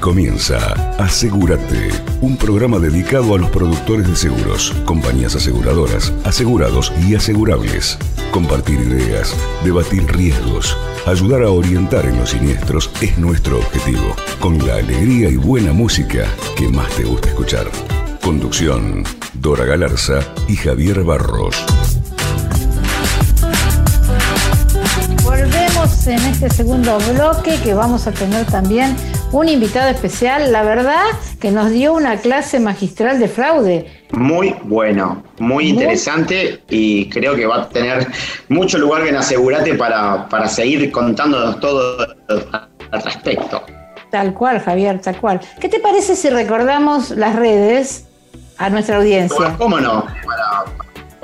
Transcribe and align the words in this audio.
Comienza 0.00 0.74
Asegúrate, 0.98 1.90
un 2.20 2.36
programa 2.36 2.78
dedicado 2.78 3.34
a 3.34 3.38
los 3.38 3.50
productores 3.50 4.08
de 4.08 4.16
seguros, 4.16 4.74
compañías 4.84 5.34
aseguradoras, 5.34 6.12
asegurados 6.24 6.92
y 7.06 7.14
asegurables. 7.14 7.98
Compartir 8.30 8.80
ideas, 8.80 9.34
debatir 9.64 10.04
riesgos, 10.06 10.76
ayudar 11.06 11.42
a 11.42 11.50
orientar 11.50 12.06
en 12.06 12.18
los 12.18 12.30
siniestros 12.30 12.90
es 13.00 13.18
nuestro 13.18 13.58
objetivo, 13.58 14.14
con 14.40 14.58
la 14.66 14.76
alegría 14.76 15.28
y 15.30 15.36
buena 15.36 15.72
música 15.72 16.26
que 16.56 16.68
más 16.68 16.88
te 16.90 17.04
gusta 17.04 17.28
escuchar. 17.28 17.66
Conducción, 18.22 19.04
Dora 19.34 19.64
Galarza 19.64 20.20
y 20.48 20.56
Javier 20.56 21.02
Barros. 21.02 21.56
Volvemos 25.22 26.06
en 26.06 26.20
este 26.20 26.50
segundo 26.50 26.98
bloque 27.12 27.58
que 27.62 27.74
vamos 27.74 28.06
a 28.06 28.12
tener 28.12 28.46
también 28.46 28.96
un 29.32 29.48
invitado 29.48 29.90
especial, 29.90 30.52
la 30.52 30.62
verdad 30.62 31.04
que 31.40 31.50
nos 31.50 31.70
dio 31.70 31.94
una 31.94 32.16
clase 32.16 32.60
magistral 32.60 33.18
de 33.18 33.28
fraude. 33.28 33.86
Muy 34.12 34.54
bueno, 34.64 35.22
muy, 35.38 35.68
interesante 35.68 36.62
y 36.68 37.08
creo 37.10 37.34
que 37.34 37.46
va 37.46 37.62
a 37.62 37.68
tener 37.68 38.06
mucho 38.48 38.78
lugar 38.78 39.06
en 39.06 39.16
Asegurate 39.16 39.74
para, 39.74 40.28
para 40.28 40.48
seguir 40.48 40.90
contándonos 40.90 41.60
todo 41.60 41.98
al 42.90 43.02
respecto. 43.02 43.62
Tal 44.10 44.32
cual, 44.32 44.60
Javier, 44.60 45.00
tal 45.00 45.20
cual. 45.20 45.40
¿Qué 45.60 45.68
te 45.68 45.80
parece 45.80 46.16
si 46.16 46.30
recordamos 46.30 47.10
las 47.10 47.36
redes 47.36 48.06
a 48.56 48.70
nuestra 48.70 48.96
audiencia? 48.96 49.54
¿Cómo 49.58 49.78
no? 49.78 50.06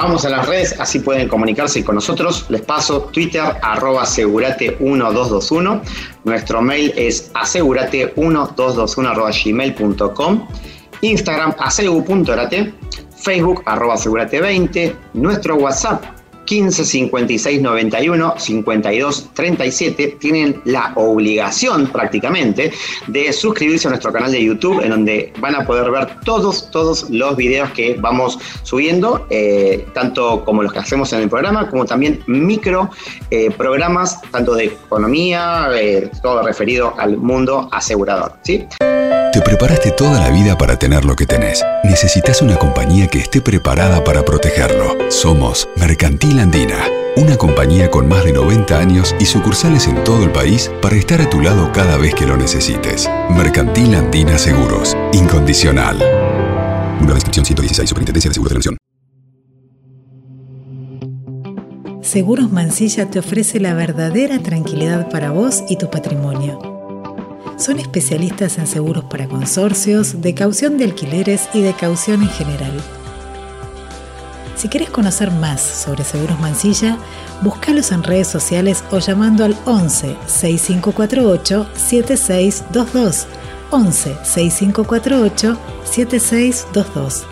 Vamos 0.04 0.26
a 0.26 0.28
las 0.28 0.46
redes, 0.46 0.78
así 0.78 0.98
pueden 0.98 1.28
comunicarse 1.28 1.82
con 1.82 1.94
nosotros. 1.94 2.44
Les 2.50 2.60
paso 2.60 3.04
Twitter, 3.04 3.42
arroba 3.62 4.02
asegurate1221. 4.02 5.80
Nuestro 6.24 6.60
mail 6.60 6.92
es 6.94 7.32
asegurate1221 7.32 9.08
arroba 9.08 9.30
gmail.com. 9.30 10.46
Instagram, 11.00 11.54
asegu.orate. 11.58 12.74
Facebook, 13.16 13.62
arroba 13.64 13.94
asegurate20. 13.94 14.94
Nuestro 15.14 15.56
WhatsApp, 15.56 16.04
15 16.44 16.84
56 16.84 17.62
91 17.62 18.34
52 18.38 19.30
37 19.34 20.16
tienen 20.18 20.60
la 20.64 20.92
obligación 20.96 21.86
prácticamente 21.88 22.72
de 23.06 23.32
suscribirse 23.32 23.88
a 23.88 23.90
nuestro 23.90 24.12
canal 24.12 24.32
de 24.32 24.44
YouTube 24.44 24.80
en 24.82 24.90
donde 24.90 25.32
van 25.40 25.54
a 25.54 25.66
poder 25.66 25.90
ver 25.90 26.20
todos 26.24 26.70
todos 26.70 27.10
los 27.10 27.36
videos 27.36 27.70
que 27.70 27.96
vamos 27.98 28.38
subiendo 28.62 29.26
eh, 29.30 29.86
tanto 29.94 30.44
como 30.44 30.62
los 30.62 30.72
que 30.72 30.78
hacemos 30.80 31.12
en 31.12 31.20
el 31.20 31.28
programa 31.28 31.68
como 31.68 31.84
también 31.84 32.22
micro 32.26 32.90
eh, 33.30 33.50
programas 33.50 34.20
tanto 34.30 34.54
de 34.54 34.64
economía 34.66 35.68
eh, 35.74 36.10
todo 36.22 36.42
referido 36.42 36.94
al 36.98 37.16
mundo 37.16 37.68
asegurador 37.72 38.32
¿sí? 38.42 38.66
Te 39.34 39.42
preparaste 39.42 39.90
toda 39.90 40.20
la 40.20 40.30
vida 40.30 40.56
para 40.56 40.78
tener 40.78 41.04
lo 41.04 41.16
que 41.16 41.26
tenés. 41.26 41.60
Necesitas 41.82 42.40
una 42.40 42.56
compañía 42.56 43.08
que 43.08 43.18
esté 43.18 43.40
preparada 43.40 44.04
para 44.04 44.24
protegerlo. 44.24 44.96
Somos 45.10 45.68
Mercantil 45.74 46.38
Andina, 46.38 46.78
una 47.16 47.36
compañía 47.36 47.90
con 47.90 48.06
más 48.06 48.24
de 48.24 48.32
90 48.32 48.78
años 48.78 49.12
y 49.18 49.26
sucursales 49.26 49.88
en 49.88 50.04
todo 50.04 50.22
el 50.22 50.30
país 50.30 50.70
para 50.80 50.94
estar 50.94 51.20
a 51.20 51.28
tu 51.28 51.40
lado 51.40 51.72
cada 51.72 51.96
vez 51.96 52.14
que 52.14 52.26
lo 52.26 52.36
necesites. 52.36 53.10
Mercantil 53.28 53.96
Andina 53.96 54.38
Seguros, 54.38 54.96
incondicional. 55.12 55.96
Una 57.00 57.14
descripción 57.14 57.44
116, 57.44 57.88
Superintendencia 57.88 58.28
de 58.28 58.34
Seguros 58.34 58.52
de 58.52 58.70
la. 58.70 58.76
Seguros 62.02 62.52
Mansilla 62.52 63.10
te 63.10 63.18
ofrece 63.18 63.58
la 63.58 63.74
verdadera 63.74 64.38
tranquilidad 64.38 65.10
para 65.10 65.32
vos 65.32 65.64
y 65.68 65.74
tu 65.74 65.90
patrimonio. 65.90 66.73
Son 67.56 67.78
especialistas 67.78 68.58
en 68.58 68.66
seguros 68.66 69.04
para 69.04 69.28
consorcios, 69.28 70.20
de 70.20 70.34
caución 70.34 70.76
de 70.76 70.84
alquileres 70.84 71.48
y 71.54 71.60
de 71.60 71.72
caución 71.72 72.22
en 72.22 72.28
general. 72.30 72.72
Si 74.56 74.68
quieres 74.68 74.90
conocer 74.90 75.30
más 75.30 75.60
sobre 75.60 76.04
Seguros 76.04 76.40
Mansilla, 76.40 76.96
búscalos 77.42 77.92
en 77.92 78.02
redes 78.02 78.28
sociales 78.28 78.82
o 78.90 78.98
llamando 78.98 79.44
al 79.44 79.56
11 79.66 80.16
6548 80.26 81.66
7622. 81.74 83.26
11 83.70 84.16
6548 84.22 85.58
7622. 85.84 87.24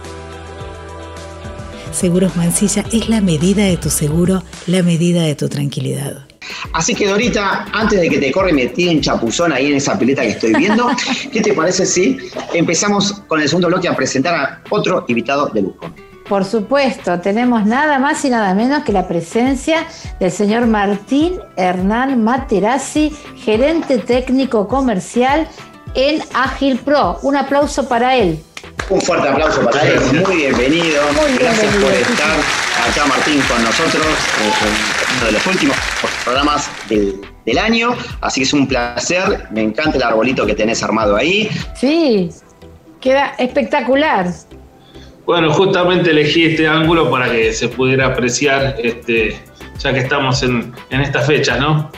Seguros 1.92 2.36
Mansilla 2.36 2.84
es 2.92 3.08
la 3.08 3.20
medida 3.20 3.64
de 3.64 3.76
tu 3.76 3.90
seguro, 3.90 4.42
la 4.66 4.82
medida 4.82 5.22
de 5.22 5.34
tu 5.34 5.48
tranquilidad. 5.48 6.31
Así 6.72 6.94
que 6.94 7.06
Dorita, 7.06 7.66
antes 7.72 8.00
de 8.00 8.08
que 8.08 8.18
te 8.18 8.32
corre 8.32 8.52
metí 8.52 8.88
un 8.88 9.00
chapuzón 9.00 9.52
ahí 9.52 9.66
en 9.66 9.76
esa 9.76 9.98
pileta 9.98 10.22
que 10.22 10.28
estoy 10.28 10.54
viendo, 10.54 10.88
¿qué 11.32 11.40
te 11.40 11.52
parece 11.52 11.84
si 11.84 12.18
empezamos 12.54 13.12
con 13.28 13.40
el 13.40 13.48
segundo 13.48 13.68
bloque 13.68 13.88
a 13.88 13.96
presentar 13.96 14.34
a 14.34 14.62
otro 14.70 15.04
invitado 15.08 15.46
de 15.46 15.62
lujo? 15.62 15.90
Por 16.28 16.44
supuesto, 16.44 17.20
tenemos 17.20 17.66
nada 17.66 17.98
más 17.98 18.24
y 18.24 18.30
nada 18.30 18.54
menos 18.54 18.84
que 18.84 18.92
la 18.92 19.06
presencia 19.06 19.86
del 20.18 20.30
señor 20.30 20.66
Martín 20.66 21.38
Hernán 21.56 22.22
Materazzi, 22.24 23.12
gerente 23.36 23.98
técnico 23.98 24.66
comercial 24.66 25.46
en 25.94 26.22
Agil 26.32 26.78
Pro. 26.78 27.18
Un 27.22 27.36
aplauso 27.36 27.86
para 27.88 28.16
él. 28.16 28.42
Un 28.88 29.00
fuerte 29.00 29.28
aplauso 29.28 29.62
para 29.64 29.82
él, 29.88 30.00
muy 30.26 30.36
bienvenido. 30.36 31.02
Muy 31.12 31.38
Gracias 31.38 31.60
bienvenido. 31.72 31.88
por 31.88 31.92
estar 31.92 32.30
acá, 32.88 33.06
Martín, 33.06 33.40
con 33.48 33.62
nosotros, 33.64 34.04
en 34.40 35.16
uno 35.16 35.26
de 35.26 35.32
los 35.32 35.46
últimos 35.46 35.76
programas 36.24 36.70
del, 36.88 37.20
del 37.46 37.58
año. 37.58 37.94
Así 38.20 38.40
que 38.40 38.44
es 38.44 38.52
un 38.52 38.66
placer, 38.68 39.46
me 39.50 39.62
encanta 39.62 39.96
el 39.96 40.02
arbolito 40.02 40.46
que 40.46 40.54
tenés 40.54 40.82
armado 40.82 41.16
ahí. 41.16 41.48
Sí, 41.74 42.30
queda 43.00 43.34
espectacular. 43.38 44.26
Bueno, 45.24 45.52
justamente 45.52 46.10
elegí 46.10 46.46
este 46.46 46.66
ángulo 46.66 47.10
para 47.10 47.30
que 47.30 47.52
se 47.52 47.68
pudiera 47.68 48.06
apreciar, 48.06 48.76
este, 48.82 49.40
ya 49.78 49.92
que 49.92 50.00
estamos 50.00 50.42
en, 50.42 50.72
en 50.90 51.00
estas 51.00 51.26
fechas, 51.26 51.58
¿no? 51.60 51.90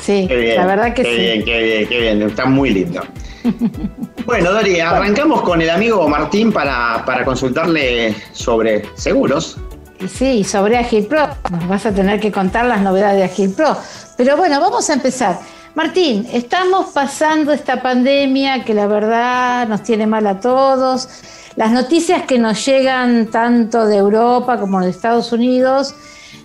Sí, 0.00 0.26
la 0.56 0.66
verdad 0.66 0.94
que 0.94 1.02
qué 1.02 1.10
sí. 1.14 1.20
bien, 1.20 1.44
qué 1.44 1.62
bien, 1.62 1.88
qué 1.88 2.00
bien, 2.00 2.22
está 2.22 2.46
muy 2.46 2.70
lindo. 2.70 3.02
Bueno, 4.26 4.52
Dori, 4.52 4.78
arrancamos 4.78 5.42
con 5.42 5.60
el 5.60 5.70
amigo 5.70 6.06
Martín 6.08 6.52
para, 6.52 7.02
para 7.04 7.24
consultarle 7.24 8.14
sobre 8.32 8.84
seguros. 8.94 9.56
Sí, 10.08 10.44
sobre 10.44 10.78
Agil 10.78 11.06
Pro. 11.06 11.28
Nos 11.50 11.68
vas 11.68 11.86
a 11.86 11.92
tener 11.92 12.20
que 12.20 12.30
contar 12.30 12.66
las 12.66 12.80
novedades 12.80 13.16
de 13.16 13.24
Agil 13.24 13.50
Pro. 13.50 13.76
Pero 14.16 14.36
bueno, 14.36 14.60
vamos 14.60 14.88
a 14.88 14.94
empezar. 14.94 15.38
Martín, 15.74 16.26
estamos 16.32 16.90
pasando 16.92 17.52
esta 17.52 17.82
pandemia 17.82 18.64
que 18.64 18.74
la 18.74 18.86
verdad 18.86 19.68
nos 19.68 19.82
tiene 19.82 20.06
mal 20.06 20.26
a 20.26 20.40
todos. 20.40 21.08
Las 21.56 21.72
noticias 21.72 22.22
que 22.22 22.38
nos 22.38 22.64
llegan 22.64 23.26
tanto 23.26 23.86
de 23.86 23.96
Europa 23.96 24.58
como 24.58 24.80
de 24.80 24.90
Estados 24.90 25.32
Unidos 25.32 25.94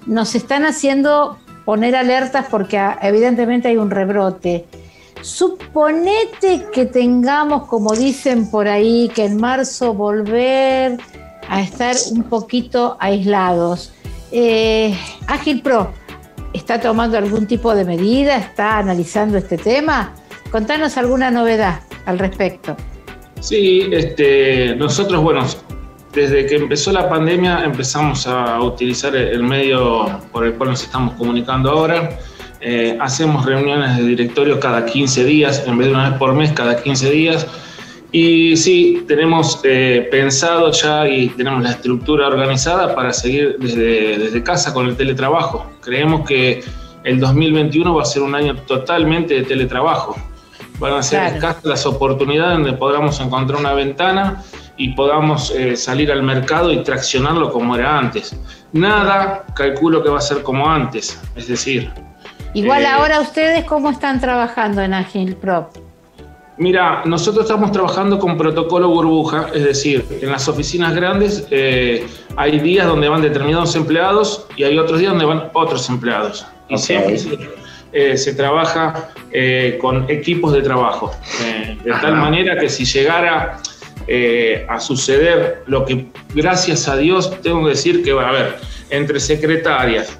nos 0.06 0.35
están 0.35 0.66
haciendo 0.66 1.38
poner 1.66 1.95
alertas 1.95 2.45
porque 2.50 2.77
ah, 2.77 3.00
evidentemente 3.01 3.67
hay 3.67 3.77
un 3.77 3.89
rebrote. 3.89 4.66
Suponete 5.25 6.68
que 6.72 6.86
tengamos, 6.86 7.66
como 7.66 7.96
dicen 7.96 8.52
por 8.52 8.68
ahí, 8.68 9.09
que 9.16 9.25
en 9.25 9.38
marzo 9.38 9.91
volver 9.96 11.00
a 11.50 11.62
estar 11.62 11.96
un 12.12 12.24
poquito 12.24 12.96
aislados. 13.00 13.91
Eh, 14.31 14.96
Ágil 15.25 15.63
Pro, 15.63 15.91
¿está 16.53 16.80
tomando 16.80 17.18
algún 17.18 17.47
tipo 17.47 17.74
de 17.74 17.86
medida? 17.86 18.38
¿Está 18.38 18.78
analizando 18.78 19.40
este 19.40 19.58
tema? 19.58 20.13
Contanos 20.52 20.96
alguna 20.96 21.31
novedad 21.31 21.80
al 22.06 22.19
respecto. 22.19 22.78
Sí, 23.40 23.90
este, 23.92 24.75
nosotros, 24.75 25.24
bueno, 25.24 25.44
desde 26.13 26.46
que 26.46 26.56
empezó 26.56 26.92
la 26.92 27.09
pandemia 27.09 27.63
empezamos 27.66 28.28
a 28.28 28.62
utilizar 28.62 29.16
el 29.16 29.42
medio 29.42 30.22
por 30.31 30.46
el 30.46 30.53
cual 30.53 30.69
nos 30.69 30.84
estamos 30.84 31.16
comunicando 31.16 31.71
ahora. 31.71 32.16
Eh, 32.67 32.97
hacemos 33.00 33.45
reuniones 33.45 33.95
de 33.95 34.03
directorio 34.07 34.59
cada 34.59 34.88
15 34.88 35.23
días, 35.23 35.63
en 35.67 35.77
vez 35.77 35.85
de 35.88 35.94
una 35.94 36.09
vez 36.09 36.17
por 36.17 36.33
mes, 36.33 36.51
cada 36.51 36.81
15 36.81 37.12
días. 37.12 37.45
Y 38.12 38.57
sí, 38.57 39.03
tenemos 39.07 39.59
eh, 39.63 40.07
pensado 40.09 40.71
ya 40.71 41.07
y 41.07 41.27
tenemos 41.29 41.62
la 41.62 41.69
estructura 41.69 42.25
organizada 42.25 42.95
para 42.95 43.13
seguir 43.13 43.57
desde, 43.59 44.17
desde 44.17 44.41
casa 44.41 44.73
con 44.73 44.88
el 44.88 44.97
teletrabajo. 44.97 45.69
Creemos 45.81 46.27
que 46.27 46.63
el 47.03 47.19
2021 47.19 47.94
va 47.94 48.01
a 48.01 48.06
ser 48.06 48.23
un 48.23 48.33
año 48.33 48.56
totalmente 48.56 49.35
de 49.35 49.44
teletrabajo. 49.44 50.15
Van 50.79 50.94
a 50.94 51.03
ser 51.03 51.19
Claro. 51.19 51.35
escasas 51.35 51.65
las 51.65 51.85
oportunidades 51.85 52.57
donde 52.57 52.73
podamos 52.73 53.19
encontrar 53.19 53.59
una 53.59 53.73
ventana 53.73 54.41
y 54.75 54.94
podamos 54.95 55.51
eh, 55.51 55.75
salir 55.75 56.11
al 56.11 56.23
mercado 56.23 56.71
y 56.71 56.81
traccionarlo 56.81 57.51
como 57.51 57.75
era 57.75 57.95
antes. 57.95 58.35
Nada 58.73 59.45
calculo 59.56 60.01
que 60.01 60.09
va 60.09 60.18
a 60.18 60.21
ser 60.21 60.41
como 60.41 60.68
antes, 60.68 61.21
es 61.35 61.47
decir, 61.47 61.91
Igual 62.56 62.84
Eh, 62.84 62.88
ahora 62.88 63.19
ustedes 63.19 63.66
cómo 63.66 63.92
están 63.92 64.19
trabajando 64.19 64.81
en 64.81 64.94
Agil 64.94 65.36
Pro. 65.36 65.69
Mira, 66.57 67.02
nosotros 67.04 67.44
estamos 67.44 67.74
trabajando 67.74 68.18
con 68.18 68.38
protocolo 68.38 68.88
burbuja, 68.88 69.50
es 69.54 69.66
decir, 69.66 70.06
en 70.22 70.31
las 70.31 70.48
oficinas 70.48 70.96
grandes 70.96 71.46
eh, 71.52 72.07
hay 72.38 72.60
días 72.60 72.88
donde 72.88 73.10
van 73.10 73.22
determinados 73.22 73.75
empleados 73.75 74.48
y 74.56 74.63
hay 74.63 74.78
otros 74.78 75.00
días 75.00 75.12
donde 75.12 75.25
van 75.25 75.50
otros 75.52 75.90
empleados. 75.90 76.48
Y 76.69 76.78
siempre 76.78 77.18
eh, 77.92 78.16
se 78.16 78.34
trabaja 78.34 79.10
eh, 79.34 79.78
con 79.81 80.10
equipos 80.10 80.54
de 80.54 80.62
trabajo, 80.62 81.12
de 81.84 81.92
tal 81.92 82.16
manera 82.16 82.57
que 82.57 82.69
si 82.69 82.86
llegara 82.86 83.60
a 84.69 84.80
suceder 84.80 85.63
lo 85.68 85.84
que, 85.84 86.06
gracias 86.34 86.88
a 86.88 86.96
Dios, 86.96 87.42
tengo 87.42 87.63
que 87.63 87.72
decir 87.72 88.02
que, 88.02 88.13
va 88.13 88.30
a 88.30 88.31
ver, 88.31 88.56
entre 88.92 89.19
secretarias, 89.19 90.18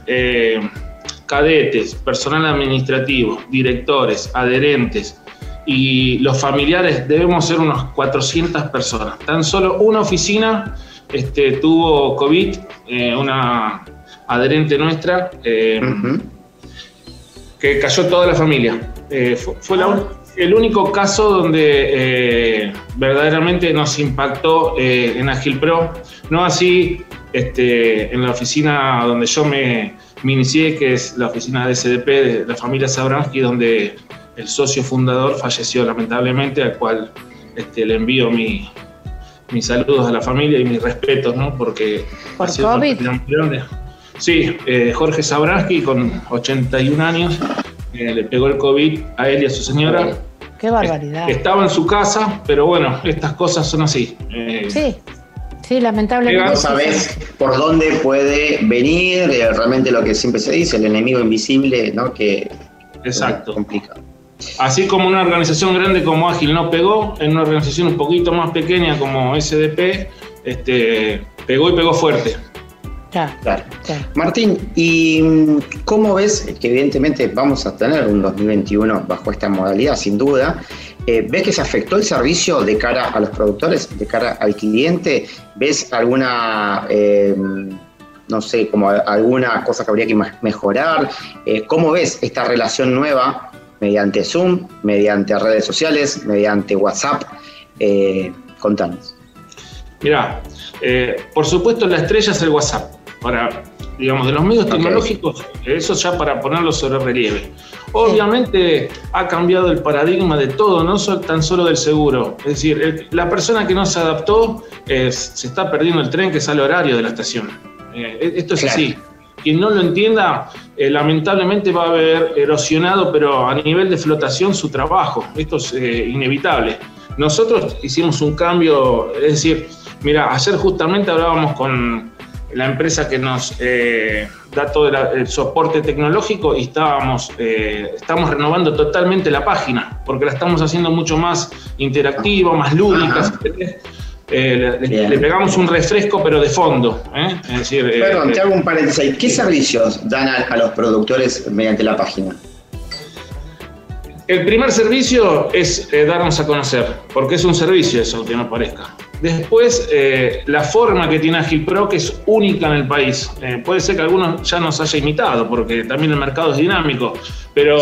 cadetes, 1.26 1.96
personal 1.96 2.46
administrativo, 2.46 3.42
directores, 3.50 4.32
adherentes, 4.34 5.20
y 5.66 6.20
los 6.20 6.40
familiares 6.40 7.08
debemos 7.08 7.48
ser 7.48 7.60
unos 7.60 7.86
400 7.96 8.64
personas. 8.64 9.18
Tan 9.20 9.44
solo 9.44 9.80
una 9.80 10.02
oficina 10.02 10.76
este, 11.12 11.54
tuvo 11.54 12.16
COVID, 12.16 12.56
eh, 12.88 13.16
una 13.16 13.84
adherente 14.28 14.78
nuestra, 14.78 15.32
eh, 15.44 15.82
que 17.60 17.80
cayó 17.80 18.06
toda 18.08 18.28
la 18.28 18.36
familia. 18.36 18.94
Eh, 19.10 19.36
fue, 19.36 19.78
el 20.38 20.54
único 20.54 20.92
caso 20.92 21.32
donde 21.32 22.74
verdaderamente 22.98 23.72
nos 23.72 23.98
impactó 24.00 24.76
en 24.78 25.30
Agilpro, 25.30 25.94
no 26.30 26.44
así 26.44 27.06
este, 27.32 28.14
en 28.14 28.22
la 28.22 28.32
oficina 28.32 29.04
donde 29.06 29.28
yo 29.28 29.46
me, 29.46 29.94
me, 30.26 30.34
inicié, 30.34 30.76
que 30.78 30.94
es 30.94 31.18
la 31.18 31.28
oficina 31.28 31.68
de 31.68 31.76
SDP 31.76 32.08
de 32.08 32.46
la 32.48 32.56
familia 32.56 32.88
Sabransky, 32.88 33.40
donde 33.40 33.96
el 34.36 34.48
socio 34.48 34.84
fundador 34.84 35.38
falleció 35.38 35.86
lamentablemente, 35.86 36.62
al 36.62 36.78
cual 36.78 37.12
este, 37.56 37.86
le 37.86 37.96
envío 37.96 38.30
mi, 38.32 38.70
mis 39.52 39.68
saludos 39.68 40.08
a 40.08 40.12
la 40.12 40.22
familia 40.22 40.60
y 40.60 40.66
mis 40.66 40.82
respetos, 40.82 41.36
¿no? 41.36 41.56
Porque... 41.56 42.06
¿Por 42.38 42.56
COVID? 42.56 43.00
Sí, 44.18 44.58
eh, 44.66 44.94
Jorge 44.94 45.22
Sabransky, 45.22 45.82
con 45.82 46.22
81 46.30 47.04
años, 47.04 47.40
eh, 47.94 48.14
le 48.14 48.24
pegó 48.24 48.48
el 48.48 48.58
COVID 48.58 49.02
a 49.18 49.30
él 49.30 49.44
y 49.44 49.46
a 49.46 49.50
su 49.50 49.62
señora. 49.62 50.18
Qué 50.58 50.70
barbaridad. 50.70 51.30
Estaba 51.30 51.64
en 51.64 51.70
su 51.70 51.86
casa, 51.86 52.42
pero 52.48 52.66
bueno, 52.66 53.00
estas 53.04 53.34
cosas 53.34 53.68
son 53.68 53.82
así. 53.82 54.18
Eh, 54.34 54.68
sí. 54.70 54.96
Sí, 55.68 55.80
lamentablemente. 55.80 56.52
No 56.52 56.56
sabes 56.56 57.18
por 57.38 57.58
dónde 57.58 57.92
puede 58.04 58.60
venir, 58.64 59.28
realmente 59.28 59.92
lo 59.92 60.04
que 60.04 60.14
siempre 60.14 60.40
se 60.40 60.52
dice, 60.52 60.78
el 60.78 60.86
enemigo 60.86 61.20
invisible, 61.20 61.92
¿no? 61.92 62.14
Que 62.14 62.50
Exacto. 63.06 63.52
Es 63.52 63.56
complicado. 63.56 64.02
Así 64.60 64.86
como 64.88 65.08
una 65.08 65.22
organización 65.22 65.74
grande 65.76 66.04
como 66.04 66.30
Ágil 66.30 66.54
no 66.54 66.70
pegó, 66.70 67.16
en 67.20 67.32
una 67.32 67.44
organización 67.44 67.88
un 67.88 67.98
poquito 67.98 68.34
más 68.34 68.52
pequeña 68.52 69.00
como 69.00 69.40
SDP, 69.40 70.08
este, 70.44 71.26
pegó 71.48 71.70
y 71.70 71.76
pegó 71.76 71.94
fuerte. 71.94 72.36
Claro, 73.42 73.64
Martín, 74.16 74.58
¿y 74.76 75.22
mm, 75.22 75.60
cómo 75.86 76.16
ves 76.16 76.54
que 76.60 76.68
evidentemente 76.68 77.30
vamos 77.30 77.66
a 77.66 77.78
tener 77.78 78.08
un 78.08 78.22
2021 78.22 79.06
bajo 79.08 79.32
esta 79.32 79.48
modalidad, 79.48 79.96
sin 79.96 80.18
duda? 80.18 80.62
Eh, 81.08 81.28
¿Ves 81.30 81.44
que 81.44 81.52
se 81.52 81.62
afectó 81.62 81.98
el 81.98 82.04
servicio 82.04 82.62
de 82.62 82.78
cara 82.78 83.10
a 83.10 83.20
los 83.20 83.30
productores, 83.30 83.98
de 83.98 84.08
cara 84.08 84.38
al 84.40 84.56
cliente? 84.56 85.28
¿Ves 85.56 85.94
alguna, 85.94 86.88
eh, 86.90 87.36
no 88.28 88.42
sé, 88.42 88.68
como 88.70 88.90
alguna 88.90 89.64
cosa 89.64 89.86
que 89.86 89.92
habría 89.92 90.08
que 90.08 90.16
mejorar? 90.42 91.10
Eh, 91.46 91.66
¿Cómo 91.68 91.92
ves 91.92 92.20
esta 92.22 92.46
relación 92.46 92.96
nueva 92.96 93.52
mediante 93.80 94.24
Zoom, 94.24 94.68
mediante 94.84 95.38
redes 95.38 95.66
sociales, 95.66 96.26
mediante 96.26 96.76
WhatsApp. 96.76 97.24
Contanos. 98.60 99.16
Mira, 100.02 100.42
eh, 100.82 101.16
por 101.34 101.46
supuesto 101.46 101.88
la 101.88 101.98
estrella 101.98 102.32
es 102.32 102.42
el 102.42 102.50
WhatsApp. 102.50 102.94
Para, 103.22 103.64
digamos, 103.98 104.28
de 104.28 104.34
los 104.34 104.44
medios 104.44 104.68
tecnológicos, 104.68 105.44
eso 105.66 105.94
ya 105.94 106.18
para 106.18 106.40
ponerlo 106.40 106.72
sobre 106.72 107.00
relieve. 107.00 107.52
Obviamente 107.94 108.90
ha 109.14 109.28
cambiado 109.28 109.72
el 109.72 109.80
paradigma 109.80 110.38
de 110.38 110.48
todo, 110.48 110.84
no 110.84 110.98
tan 111.22 111.42
solo 111.42 111.66
del 111.66 111.78
seguro. 111.78 112.36
Es 112.40 112.46
decir, 112.46 113.08
la 113.12 113.30
persona 113.30 113.66
que 113.66 113.74
no 113.74 113.86
se 113.86 114.00
adaptó 114.00 114.64
se 114.86 115.08
está 115.10 115.72
perdiendo 115.72 116.02
el 116.02 116.10
tren 116.10 116.32
que 116.32 116.42
sale 116.42 116.62
horario 116.62 116.96
de 116.96 117.04
la 117.04 117.10
estación. 117.10 117.50
Eh, 117.94 118.34
esto 118.36 118.56
es 118.56 118.66
así 118.66 118.96
quien 119.46 119.60
no 119.60 119.70
lo 119.70 119.80
entienda, 119.80 120.50
eh, 120.76 120.90
lamentablemente 120.90 121.72
va 121.72 121.84
a 121.84 121.90
haber 121.90 122.34
erosionado, 122.36 123.12
pero 123.12 123.48
a 123.48 123.54
nivel 123.54 123.92
de 123.92 123.98
flotación, 123.98 124.56
su 124.56 124.70
trabajo. 124.70 125.24
Esto 125.36 125.58
es 125.58 125.72
eh, 125.74 126.08
inevitable. 126.08 126.80
Nosotros 127.18 127.78
hicimos 127.84 128.22
un 128.22 128.36
cambio, 128.36 129.14
es 129.14 129.34
decir, 129.34 129.68
mira, 130.02 130.34
ayer 130.34 130.56
justamente 130.56 131.12
hablábamos 131.12 131.54
con 131.54 132.12
la 132.56 132.66
empresa 132.66 133.08
que 133.08 133.20
nos 133.20 133.56
eh, 133.60 134.28
da 134.56 134.72
todo 134.72 134.88
el, 134.88 135.28
soporte 135.28 135.82
tecnológico 135.82 136.56
y 136.56 136.64
estábamos, 136.64 137.32
estamos 137.38 138.30
renovando 138.30 138.74
totalmente 138.74 139.30
la 139.30 139.46
página, 139.46 140.02
porque 140.06 140.26
la 140.26 140.32
estamos 140.32 140.62
haciendo 140.62 140.90
mucho 140.90 141.18
más 141.18 141.52
interactiva, 141.78 142.54
más 142.54 142.74
lúdica. 142.74 143.32
Eh, 144.32 144.80
le, 144.82 145.20
pegamos 145.20 145.56
un 145.56 145.68
refresco, 145.68 146.22
pero 146.24 146.42
de 146.42 146.50
fondo. 146.50 147.04
¿eh? 147.16 147.40
Eh, 147.50 148.00
Perdón, 148.00 148.32
te 148.32 148.42
hago 148.42 148.54
un 148.54 148.64
paréntesis. 148.64 149.18
¿Qué 149.18 149.30
servicios 149.30 150.00
dan 150.10 150.28
a, 150.28 150.58
los 150.58 150.72
productores 150.72 151.50
mediante 151.52 151.84
la 151.84 151.96
página? 151.96 152.36
El 154.28 154.44
primer 154.46 154.72
servicio 154.72 155.50
es 155.54 155.88
darnos 156.08 156.40
a 156.40 156.48
conocer, 156.48 156.88
porque 157.14 157.36
es 157.36 157.46
un 157.46 157.54
servicio 157.54 158.02
eso, 158.02 158.18
aunque 158.18 158.36
no 158.36 158.50
parezca. 158.50 158.96
Después, 159.26 159.90
la 160.46 160.62
forma 160.62 161.10
que 161.10 161.18
tiene 161.18 161.40
Agil 161.40 161.66
Pro, 161.66 161.90
que 161.90 161.96
es 161.96 162.22
única 162.28 162.68
en 162.68 162.74
el 162.74 162.88
país. 162.88 163.32
puede 163.64 163.80
ser 163.80 163.96
que 163.96 164.04
algunos 164.04 164.48
ya 164.48 164.60
nos 164.60 164.80
haya 164.80 165.00
imitado, 165.00 165.50
porque 165.50 165.84
también 165.84 166.12
el 166.12 166.20
mercado 166.20 166.52
es 166.52 166.58
dinámico, 166.58 167.14
pero 167.56 167.80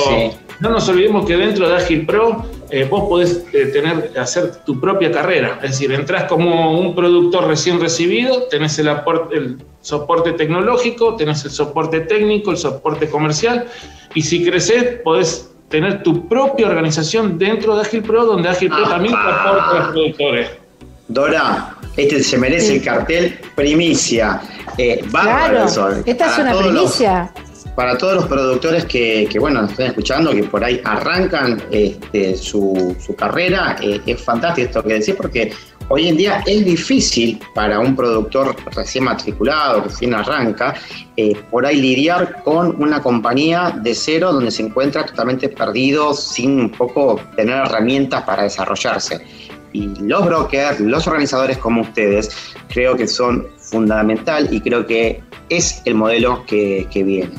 no 0.62 0.70
nos 0.70 0.88
olvidemos 0.88 1.26
que 1.26 1.36
dentro 1.36 1.68
de 1.68 1.76
Agil 1.76 2.06
Pro 2.06 2.46
eh, 2.70 2.88
vos 2.90 3.10
podés 3.10 3.46
eh, 3.52 3.66
tener, 3.66 4.12
hacer 4.18 4.64
tu 4.64 4.80
propia 4.80 5.12
carrera. 5.12 5.60
Es 5.62 5.72
decir, 5.72 5.92
entras 5.92 6.24
como 6.24 6.80
un 6.80 6.96
productor 6.96 7.48
recién 7.48 7.82
recibido, 7.82 8.44
tenés 8.44 8.80
el, 8.80 8.90
el 9.32 9.58
soporte 9.82 10.32
tecnológico, 10.32 11.16
tenés 11.16 11.44
el 11.44 11.52
soporte 11.52 12.00
técnico, 12.00 12.52
el 12.52 12.58
soporte 12.58 13.10
comercial, 13.10 13.66
y 14.16 14.22
si 14.22 14.46
creces, 14.46 15.02
podés 15.04 15.54
tener 15.68 16.04
tu 16.04 16.28
propia 16.30 16.68
organización 16.68 17.38
dentro 17.38 17.76
de 17.76 17.82
Agil 17.82 18.02
Pro, 18.02 18.26
donde 18.26 18.48
Agil 18.48 18.70
Pro 18.70 18.84
también 18.88 19.14
te 19.14 19.20
aporta 19.20 19.70
a 19.70 19.80
los 19.80 19.88
productores. 19.90 20.63
Dora, 21.08 21.76
este 21.98 22.24
se 22.24 22.38
merece 22.38 22.76
el 22.76 22.84
cartel 22.84 23.40
primicia. 23.56 24.42
Eh, 24.78 25.04
claro, 25.12 25.66
esta 26.06 26.32
es 26.32 26.40
una 26.40 26.58
primicia 26.58 27.32
para 27.76 27.98
todos 27.98 28.16
los 28.16 28.26
productores 28.26 28.86
que, 28.86 29.28
bueno, 29.40 29.62
nos 29.62 29.72
están 29.72 29.88
escuchando, 29.88 30.32
que 30.32 30.44
por 30.44 30.64
ahí 30.64 30.80
arrancan 30.84 31.62
este, 31.72 32.36
su, 32.38 32.96
carrera, 33.18 33.78
eh, 33.82 34.02
es 34.06 34.22
fantástico 34.22 34.68
esto 34.68 34.84
que 34.84 34.94
decís, 34.94 35.16
porque 35.16 35.54
hoy 35.90 36.08
en 36.08 36.18
día 36.18 36.44
es 36.46 36.64
difícil 36.64 37.40
para 37.56 37.80
un 37.80 37.96
productor 37.96 38.56
recién 38.76 39.06
matriculado, 39.06 39.82
recién 39.82 40.14
arranca, 40.14 40.76
eh, 41.18 41.36
por 41.50 41.66
ahí 41.66 41.82
lidiar 41.82 42.44
con 42.44 42.82
una 42.82 43.02
compañía 43.02 43.76
de 43.82 43.96
cero 43.96 44.34
donde 44.34 44.52
se 44.52 44.64
encuentra 44.64 45.06
totalmente 45.06 45.50
perdido, 45.50 46.14
sin 46.14 46.60
un 46.60 46.70
poco 46.70 47.20
tener 47.36 47.58
herramientas 47.58 48.24
para 48.24 48.44
desarrollarse. 48.44 49.22
Y 49.74 49.88
los 50.00 50.26
brokers, 50.26 50.80
los 50.80 51.06
organizadores 51.08 51.58
como 51.58 51.82
ustedes, 51.82 52.56
creo 52.70 52.96
que 52.96 53.08
son 53.08 53.48
fundamental 53.58 54.48
y 54.52 54.62
creo 54.62 54.86
que 54.86 55.22
es 55.50 55.82
el 55.86 55.96
modelo 55.96 56.46
que 56.46 56.88
viene. 56.94 57.34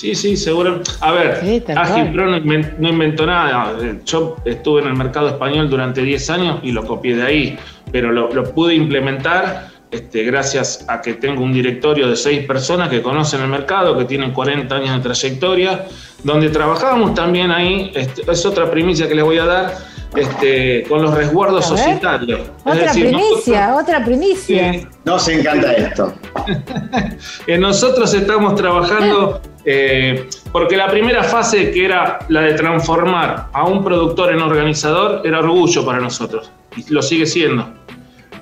Sí, 0.00 0.14
sí, 0.14 0.34
seguro. 0.34 0.80
A 1.02 1.12
ver, 1.12 1.62
Agil 1.76 2.12
Pro 2.12 2.26
no 2.26 2.88
inventó, 2.88 3.26
nada. 3.26 3.76
Yo 4.06 4.34
estuve 4.46 4.80
en 4.80 4.86
el 4.86 4.96
mercado 4.96 5.28
español 5.28 5.68
durante 5.68 6.00
10 6.00 6.30
años 6.30 6.60
y 6.62 6.72
lo 6.72 6.86
copié 6.86 7.16
de 7.16 7.22
ahí, 7.22 7.58
pero 7.92 8.10
lo, 8.10 8.54
pude 8.54 8.74
implementar 8.74 9.68
este, 9.90 10.22
gracias 10.24 10.86
a 10.88 11.02
que 11.02 11.12
tengo 11.12 11.42
un 11.42 11.52
directorio 11.52 12.08
de 12.08 12.16
6 12.16 12.46
personas 12.46 12.88
que 12.88 13.02
conocen 13.02 13.42
el 13.42 13.48
mercado, 13.48 13.98
que 13.98 14.06
tienen 14.06 14.32
40 14.32 14.74
años 14.74 14.96
de 14.96 15.00
trayectoria, 15.00 15.84
donde 16.24 16.48
trabajábamos 16.48 17.12
también 17.12 17.50
ahí, 17.50 17.92
este, 17.94 18.22
es 18.26 18.46
otra 18.46 18.70
primicia 18.70 19.06
que 19.06 19.14
les 19.14 19.24
voy 19.24 19.36
a 19.36 19.44
dar, 19.44 19.74
este, 20.14 20.84
con 20.88 21.02
los 21.02 21.14
resguardos 21.14 21.66
societarios. 21.66 22.40
Otra 22.64 22.92
primicia, 22.92 23.76
otra 23.76 24.04
primicia. 24.04 24.88
Nos 25.04 25.28
encanta 25.28 25.72
esto. 25.72 26.12
nosotros 27.58 28.12
estamos 28.14 28.54
trabajando 28.54 29.40
eh, 29.64 30.28
porque 30.52 30.76
la 30.76 30.88
primera 30.88 31.22
fase, 31.22 31.70
que 31.70 31.84
era 31.84 32.18
la 32.28 32.42
de 32.42 32.54
transformar 32.54 33.48
a 33.52 33.64
un 33.64 33.84
productor 33.84 34.32
en 34.32 34.40
organizador, 34.40 35.22
era 35.24 35.40
orgullo 35.40 35.84
para 35.84 36.00
nosotros, 36.00 36.50
y 36.76 36.92
lo 36.92 37.02
sigue 37.02 37.26
siendo. 37.26 37.68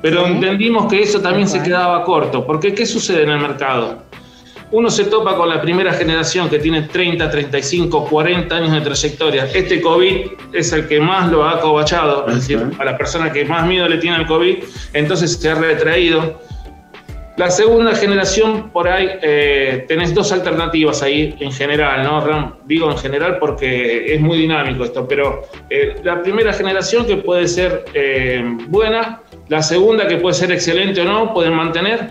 Pero 0.00 0.26
entendimos 0.26 0.86
que 0.86 1.02
eso 1.02 1.20
también 1.20 1.48
se 1.48 1.62
quedaba 1.62 2.04
corto, 2.04 2.46
porque 2.46 2.72
¿qué 2.72 2.86
sucede 2.86 3.24
en 3.24 3.30
el 3.30 3.40
mercado? 3.40 4.07
Uno 4.70 4.90
se 4.90 5.04
topa 5.04 5.34
con 5.34 5.48
la 5.48 5.62
primera 5.62 5.94
generación 5.94 6.50
que 6.50 6.58
tiene 6.58 6.82
30, 6.82 7.30
35, 7.30 8.06
40 8.06 8.54
años 8.54 8.72
de 8.72 8.80
trayectoria. 8.82 9.44
Este 9.54 9.80
COVID 9.80 10.26
es 10.52 10.72
el 10.72 10.86
que 10.86 11.00
más 11.00 11.30
lo 11.32 11.44
ha 11.44 11.52
acobachado, 11.52 12.28
es 12.28 12.34
decir, 12.34 12.62
a 12.78 12.84
la 12.84 12.98
persona 12.98 13.32
que 13.32 13.46
más 13.46 13.66
miedo 13.66 13.88
le 13.88 13.96
tiene 13.96 14.16
al 14.16 14.26
COVID, 14.26 14.56
entonces 14.92 15.32
se 15.32 15.50
ha 15.50 15.54
retraído 15.54 16.38
La 17.38 17.50
segunda 17.52 17.94
generación, 17.94 18.70
por 18.70 18.88
ahí, 18.88 19.10
eh, 19.22 19.84
tenés 19.86 20.12
dos 20.12 20.32
alternativas 20.32 21.04
ahí 21.04 21.36
en 21.38 21.52
general, 21.52 22.02
¿no? 22.02 22.58
Digo 22.64 22.90
en 22.90 22.98
general 22.98 23.38
porque 23.38 24.12
es 24.12 24.20
muy 24.20 24.38
dinámico 24.38 24.82
esto, 24.82 25.06
pero 25.06 25.44
eh, 25.70 26.00
la 26.02 26.20
primera 26.20 26.52
generación 26.52 27.06
que 27.06 27.16
puede 27.18 27.46
ser 27.46 27.84
eh, 27.94 28.42
buena, 28.66 29.22
la 29.48 29.62
segunda 29.62 30.08
que 30.08 30.16
puede 30.16 30.34
ser 30.34 30.50
excelente 30.50 31.00
o 31.02 31.04
no, 31.04 31.32
pueden 31.32 31.54
mantener, 31.54 32.10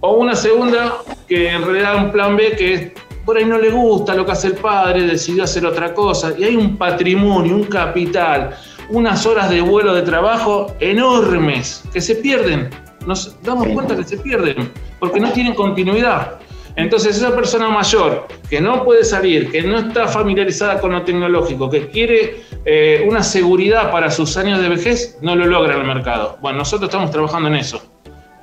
o 0.00 0.14
una 0.14 0.34
segunda 0.34 0.98
que 1.26 1.50
en 1.50 1.62
realidad 1.62 1.96
un 1.96 2.12
plan 2.12 2.36
B 2.36 2.56
que 2.56 2.94
por 3.24 3.36
ahí 3.36 3.44
no 3.44 3.58
le 3.58 3.70
gusta 3.70 4.14
lo 4.14 4.24
que 4.24 4.32
hace 4.32 4.48
el 4.48 4.54
padre, 4.54 5.02
decidió 5.02 5.44
hacer 5.44 5.66
otra 5.66 5.92
cosa, 5.92 6.32
y 6.38 6.44
hay 6.44 6.54
un 6.54 6.76
patrimonio, 6.76 7.56
un 7.56 7.64
capital, 7.64 8.56
unas 8.90 9.26
horas 9.26 9.50
de 9.50 9.60
vuelo 9.60 9.94
de 9.94 10.02
trabajo 10.02 10.74
enormes 10.78 11.82
que 11.92 12.00
se 12.00 12.14
pierden 12.16 12.70
nos 13.06 13.40
damos 13.42 13.68
cuenta 13.68 13.96
que 13.96 14.04
se 14.04 14.18
pierden 14.18 14.70
porque 14.98 15.20
no 15.20 15.32
tienen 15.32 15.54
continuidad. 15.54 16.38
Entonces 16.74 17.16
esa 17.16 17.34
persona 17.34 17.70
mayor 17.70 18.26
que 18.50 18.60
no 18.60 18.84
puede 18.84 19.02
salir, 19.02 19.50
que 19.50 19.62
no 19.62 19.78
está 19.78 20.08
familiarizada 20.08 20.78
con 20.78 20.92
lo 20.92 21.02
tecnológico, 21.02 21.70
que 21.70 21.88
quiere 21.88 22.42
eh, 22.66 23.02
una 23.08 23.22
seguridad 23.22 23.90
para 23.90 24.10
sus 24.10 24.36
años 24.36 24.60
de 24.60 24.68
vejez, 24.68 25.16
no 25.22 25.34
lo 25.34 25.46
logra 25.46 25.74
en 25.74 25.80
el 25.80 25.86
mercado. 25.86 26.36
Bueno, 26.42 26.58
nosotros 26.58 26.88
estamos 26.88 27.10
trabajando 27.10 27.48
en 27.48 27.54
eso. 27.54 27.82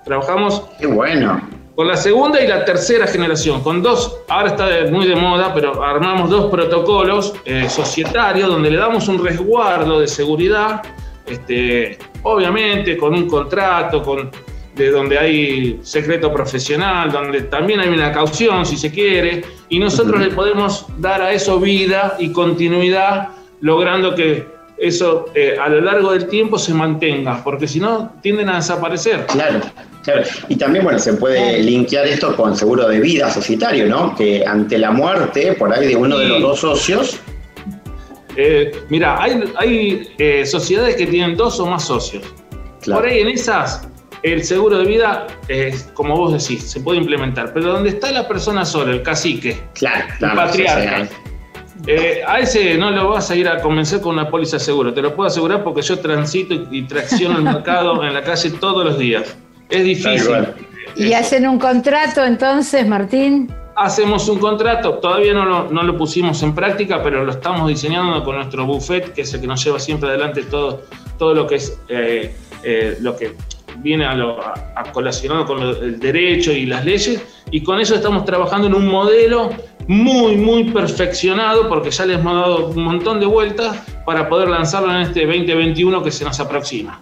Trabajamos 0.06 0.64
Qué 0.80 0.88
bueno. 0.88 1.42
con 1.76 1.88
la 1.88 1.96
segunda 1.96 2.42
y 2.42 2.48
la 2.48 2.66
tercera 2.66 3.08
generación, 3.08 3.62
con 3.62 3.82
dos, 3.82 4.20
ahora 4.28 4.50
está 4.50 4.68
muy 4.92 5.08
de 5.08 5.16
moda, 5.16 5.54
pero 5.54 5.84
armamos 5.84 6.30
dos 6.30 6.52
protocolos 6.52 7.36
eh, 7.46 7.70
societarios 7.70 8.50
donde 8.50 8.70
le 8.70 8.78
damos 8.78 9.08
un 9.08 9.24
resguardo 9.24 10.00
de 10.00 10.08
seguridad, 10.08 10.82
este, 11.26 11.98
obviamente 12.24 12.98
con 12.98 13.14
un 13.14 13.28
contrato, 13.28 14.04
con 14.04 14.30
de 14.76 14.90
donde 14.90 15.18
hay 15.20 15.80
secreto 15.84 16.34
profesional, 16.34 17.12
donde 17.12 17.44
también 17.44 17.80
hay 17.80 17.90
una 17.90 18.12
caución, 18.12 18.66
si 18.66 18.78
se 18.78 18.92
quiere, 18.92 19.44
y 19.70 19.80
nosotros 19.80 20.20
le 20.20 20.30
podemos 20.30 20.88
dar 20.98 21.22
a 21.22 21.32
eso 21.32 21.60
vida 21.60 22.16
y 22.20 22.32
continuidad, 22.32 23.30
logrando 23.62 24.16
que 24.16 24.48
eso 24.84 25.26
eh, 25.34 25.56
a 25.60 25.70
lo 25.70 25.82
largo 25.82 26.12
del 26.12 26.28
tiempo 26.28 26.58
se 26.58 26.74
mantenga, 26.74 27.44
porque 27.44 27.68
si 27.68 27.80
no 27.80 28.14
tienden 28.22 28.50
a 28.50 28.58
desaparecer. 28.58 29.26
Claro, 29.28 29.62
claro. 30.04 30.24
Y 30.50 30.56
también, 30.56 30.84
bueno, 30.84 31.00
se 31.00 31.14
puede 31.14 31.62
linkear 31.64 32.06
esto 32.06 32.36
con 32.36 32.56
seguro 32.56 32.88
de 32.88 33.00
vida 33.00 33.30
societario, 33.32 33.88
¿no? 33.88 34.16
Que 34.16 34.46
ante 34.46 34.78
la 34.78 34.92
muerte, 34.92 35.54
por 35.54 35.74
ahí 35.74 35.88
de 35.88 35.96
uno 35.96 36.18
de 36.18 36.28
los 36.28 36.42
dos 36.42 36.60
socios. 36.60 37.20
Eh, 38.36 38.72
mira, 38.90 39.22
hay, 39.22 39.44
hay 39.58 40.10
eh, 40.18 40.46
sociedades 40.46 40.96
que 40.96 41.08
tienen 41.08 41.38
dos 41.38 41.60
o 41.60 41.66
más 41.66 41.86
socios. 41.86 42.24
Por 42.86 43.06
ahí 43.06 43.20
en 43.20 43.30
esas 43.30 43.88
el 44.24 44.44
seguro 44.44 44.80
de 44.80 44.86
vida, 44.86 45.28
es, 45.50 45.84
como 45.94 46.16
vos 46.16 46.32
decís, 46.32 46.64
se 46.64 46.80
puede 46.80 46.98
implementar, 46.98 47.54
pero 47.54 47.74
donde 47.74 47.90
está 47.90 48.10
la 48.12 48.26
persona 48.28 48.64
sola, 48.64 48.94
el 48.94 49.04
cacique, 49.04 49.62
claro, 49.74 50.06
el 50.20 50.32
patriarca, 50.32 51.10
eh, 51.86 52.22
a 52.26 52.40
ese 52.40 52.78
no 52.78 52.92
lo 52.92 53.10
vas 53.10 53.30
a 53.30 53.36
ir 53.36 53.48
a 53.48 53.62
convencer 53.62 54.00
con 54.00 54.14
una 54.14 54.30
póliza 54.30 54.58
de 54.58 54.64
seguro, 54.64 54.94
te 54.94 55.02
lo 55.02 55.16
puedo 55.16 55.28
asegurar 55.28 55.64
porque 55.64 55.82
yo 55.82 56.00
transito 56.00 56.54
y 56.72 56.84
tracciono 56.84 57.38
el 57.38 57.44
mercado 57.44 58.04
en 58.04 58.14
la 58.14 58.24
calle 58.24 58.52
todos 58.52 58.86
los 58.86 58.98
días. 58.98 59.36
Es 59.70 59.84
difícil. 59.84 60.48
¿Y 60.96 61.14
hacen 61.14 61.48
un 61.48 61.60
contrato 61.60 62.24
entonces, 62.24 62.88
Martín? 62.88 63.52
Hacemos 63.76 64.30
un 64.30 64.38
contrato, 64.38 65.00
todavía 65.00 65.34
no 65.34 65.46
lo, 65.46 65.72
no 65.72 65.82
lo, 65.82 65.98
pusimos 65.98 66.44
en 66.44 66.54
práctica, 66.54 67.02
pero 67.02 67.24
lo 67.26 67.32
estamos 67.32 67.68
diseñando 67.68 68.24
con 68.24 68.36
nuestro 68.36 68.66
buffet, 68.66 69.14
que 69.14 69.22
es 69.22 69.34
el 69.34 69.42
que 69.42 69.48
nos 69.48 69.64
lleva 69.64 69.80
siempre 69.80 70.10
adelante 70.10 70.44
todo, 70.44 70.84
todo 71.18 71.34
lo 71.34 71.48
que 71.48 71.56
es 71.56 71.80
eh, 71.88 72.36
eh, 72.64 72.98
lo 73.02 73.16
que 73.16 73.36
viene 73.80 74.06
a, 74.06 74.14
lo, 74.14 74.40
a, 74.40 74.84
colacionado 74.92 75.46
con 75.48 75.60
el 75.62 76.00
derecho 76.00 76.52
y 76.52 76.68
las 76.68 76.86
leyes, 76.86 77.22
y 77.50 77.64
con 77.64 77.80
eso 77.80 77.96
estamos 77.96 78.26
trabajando 78.26 78.68
en 78.68 78.76
un 78.76 78.88
modelo 78.88 79.50
muy, 79.88 80.38
muy 80.38 80.66
perfeccionado, 80.66 81.68
porque 81.68 81.92
ya 81.92 82.06
les 82.06 82.20
hemos 82.20 82.34
dado 82.34 82.68
un 82.70 82.84
montón 82.84 83.20
de 83.20 83.26
vueltas 83.26 83.78
para 84.06 84.30
poder 84.30 84.50
lanzarlo 84.50 84.94
en 84.94 85.02
este 85.02 85.26
2021 85.26 86.04
que 86.04 86.12
se 86.12 86.24
nos 86.24 86.40
aproxima. 86.40 87.02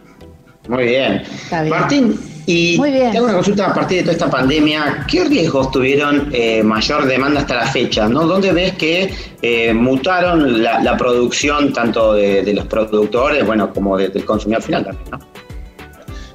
Muy 0.67 0.85
bien. 0.85 1.23
Martín, 1.69 2.19
y 2.45 2.79
tengo 2.79 3.25
una 3.25 3.33
consulta 3.33 3.67
a 3.67 3.73
partir 3.73 3.97
de 3.97 4.03
toda 4.03 4.13
esta 4.13 4.29
pandemia. 4.29 5.05
¿Qué 5.07 5.25
riesgos 5.25 5.71
tuvieron 5.71 6.29
eh, 6.33 6.63
mayor 6.63 7.05
demanda 7.05 7.41
hasta 7.41 7.55
la 7.55 7.67
fecha? 7.67 8.07
¿no? 8.07 8.25
¿Dónde 8.25 8.51
ves 8.51 8.73
que 8.73 9.13
eh, 9.41 9.73
mutaron 9.73 10.61
la, 10.61 10.97
producción 10.97 11.73
tanto 11.73 12.13
de, 12.13 12.53
los 12.53 12.65
productores 12.65 13.45
bueno, 13.45 13.73
como 13.73 13.97
del 13.97 14.25
consumidor 14.25 14.63
final 14.63 14.85
también? 14.85 15.11
¿no? 15.11 15.19